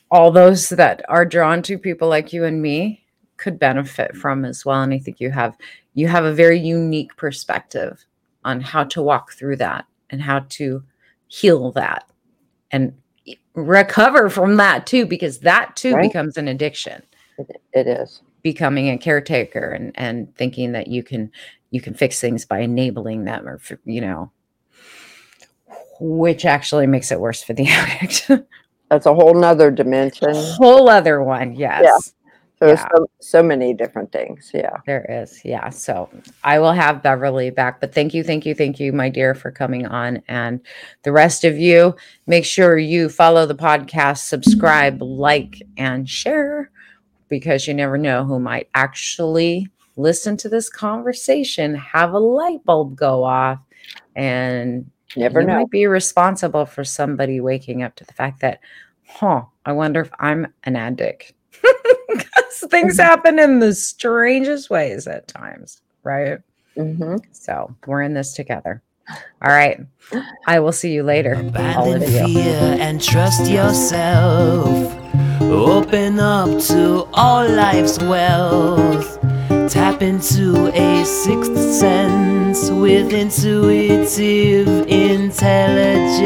[0.10, 3.05] all those that are drawn to people like you and me
[3.38, 4.20] could benefit mm-hmm.
[4.20, 5.56] from as well and i think you have
[5.94, 8.06] you have a very unique perspective
[8.44, 10.84] on how to walk through that and how to
[11.28, 12.08] heal that
[12.72, 12.94] and
[13.56, 16.08] recover from that too because that too Right.
[16.08, 17.02] becomes an addiction
[17.38, 18.22] it, it is.
[18.44, 21.32] becoming a caretaker and and thinking that you can
[21.72, 24.32] you can fix things by enabling them or you know
[26.00, 28.30] which actually makes it worse for the addict
[28.90, 30.30] That's a whole nother dimension.
[30.34, 32.14] whole other one yes
[32.60, 32.88] So yeah.
[32.96, 34.52] so, so many different things.
[34.54, 34.78] Yeah.
[34.86, 36.10] there is yeah so
[36.44, 39.52] i will have beverly back but thank you thank you thank you my dear for
[39.52, 40.62] coming on and
[41.04, 41.96] the rest of you
[42.28, 46.72] make sure you follow the podcast subscribe like and share
[47.28, 52.96] because you never know who might actually listen to this conversation have a light bulb
[52.96, 53.60] go off
[54.16, 55.60] and Never you know.
[55.60, 58.60] might be responsible for somebody waking up to the fact that
[59.08, 61.34] huh i wonder if i'm an addict
[62.10, 63.06] because things Mm-hmm.
[63.06, 66.40] happen in the strangest ways at times right
[66.76, 68.82] hmm so we're in this together
[69.42, 69.80] all right
[70.48, 74.94] i will see you later all Abandon of you fear and trust yourself.
[75.42, 79.20] Open up to all life's wealth.
[79.70, 86.26] Tap into a sixth sense with intuitive intelligence.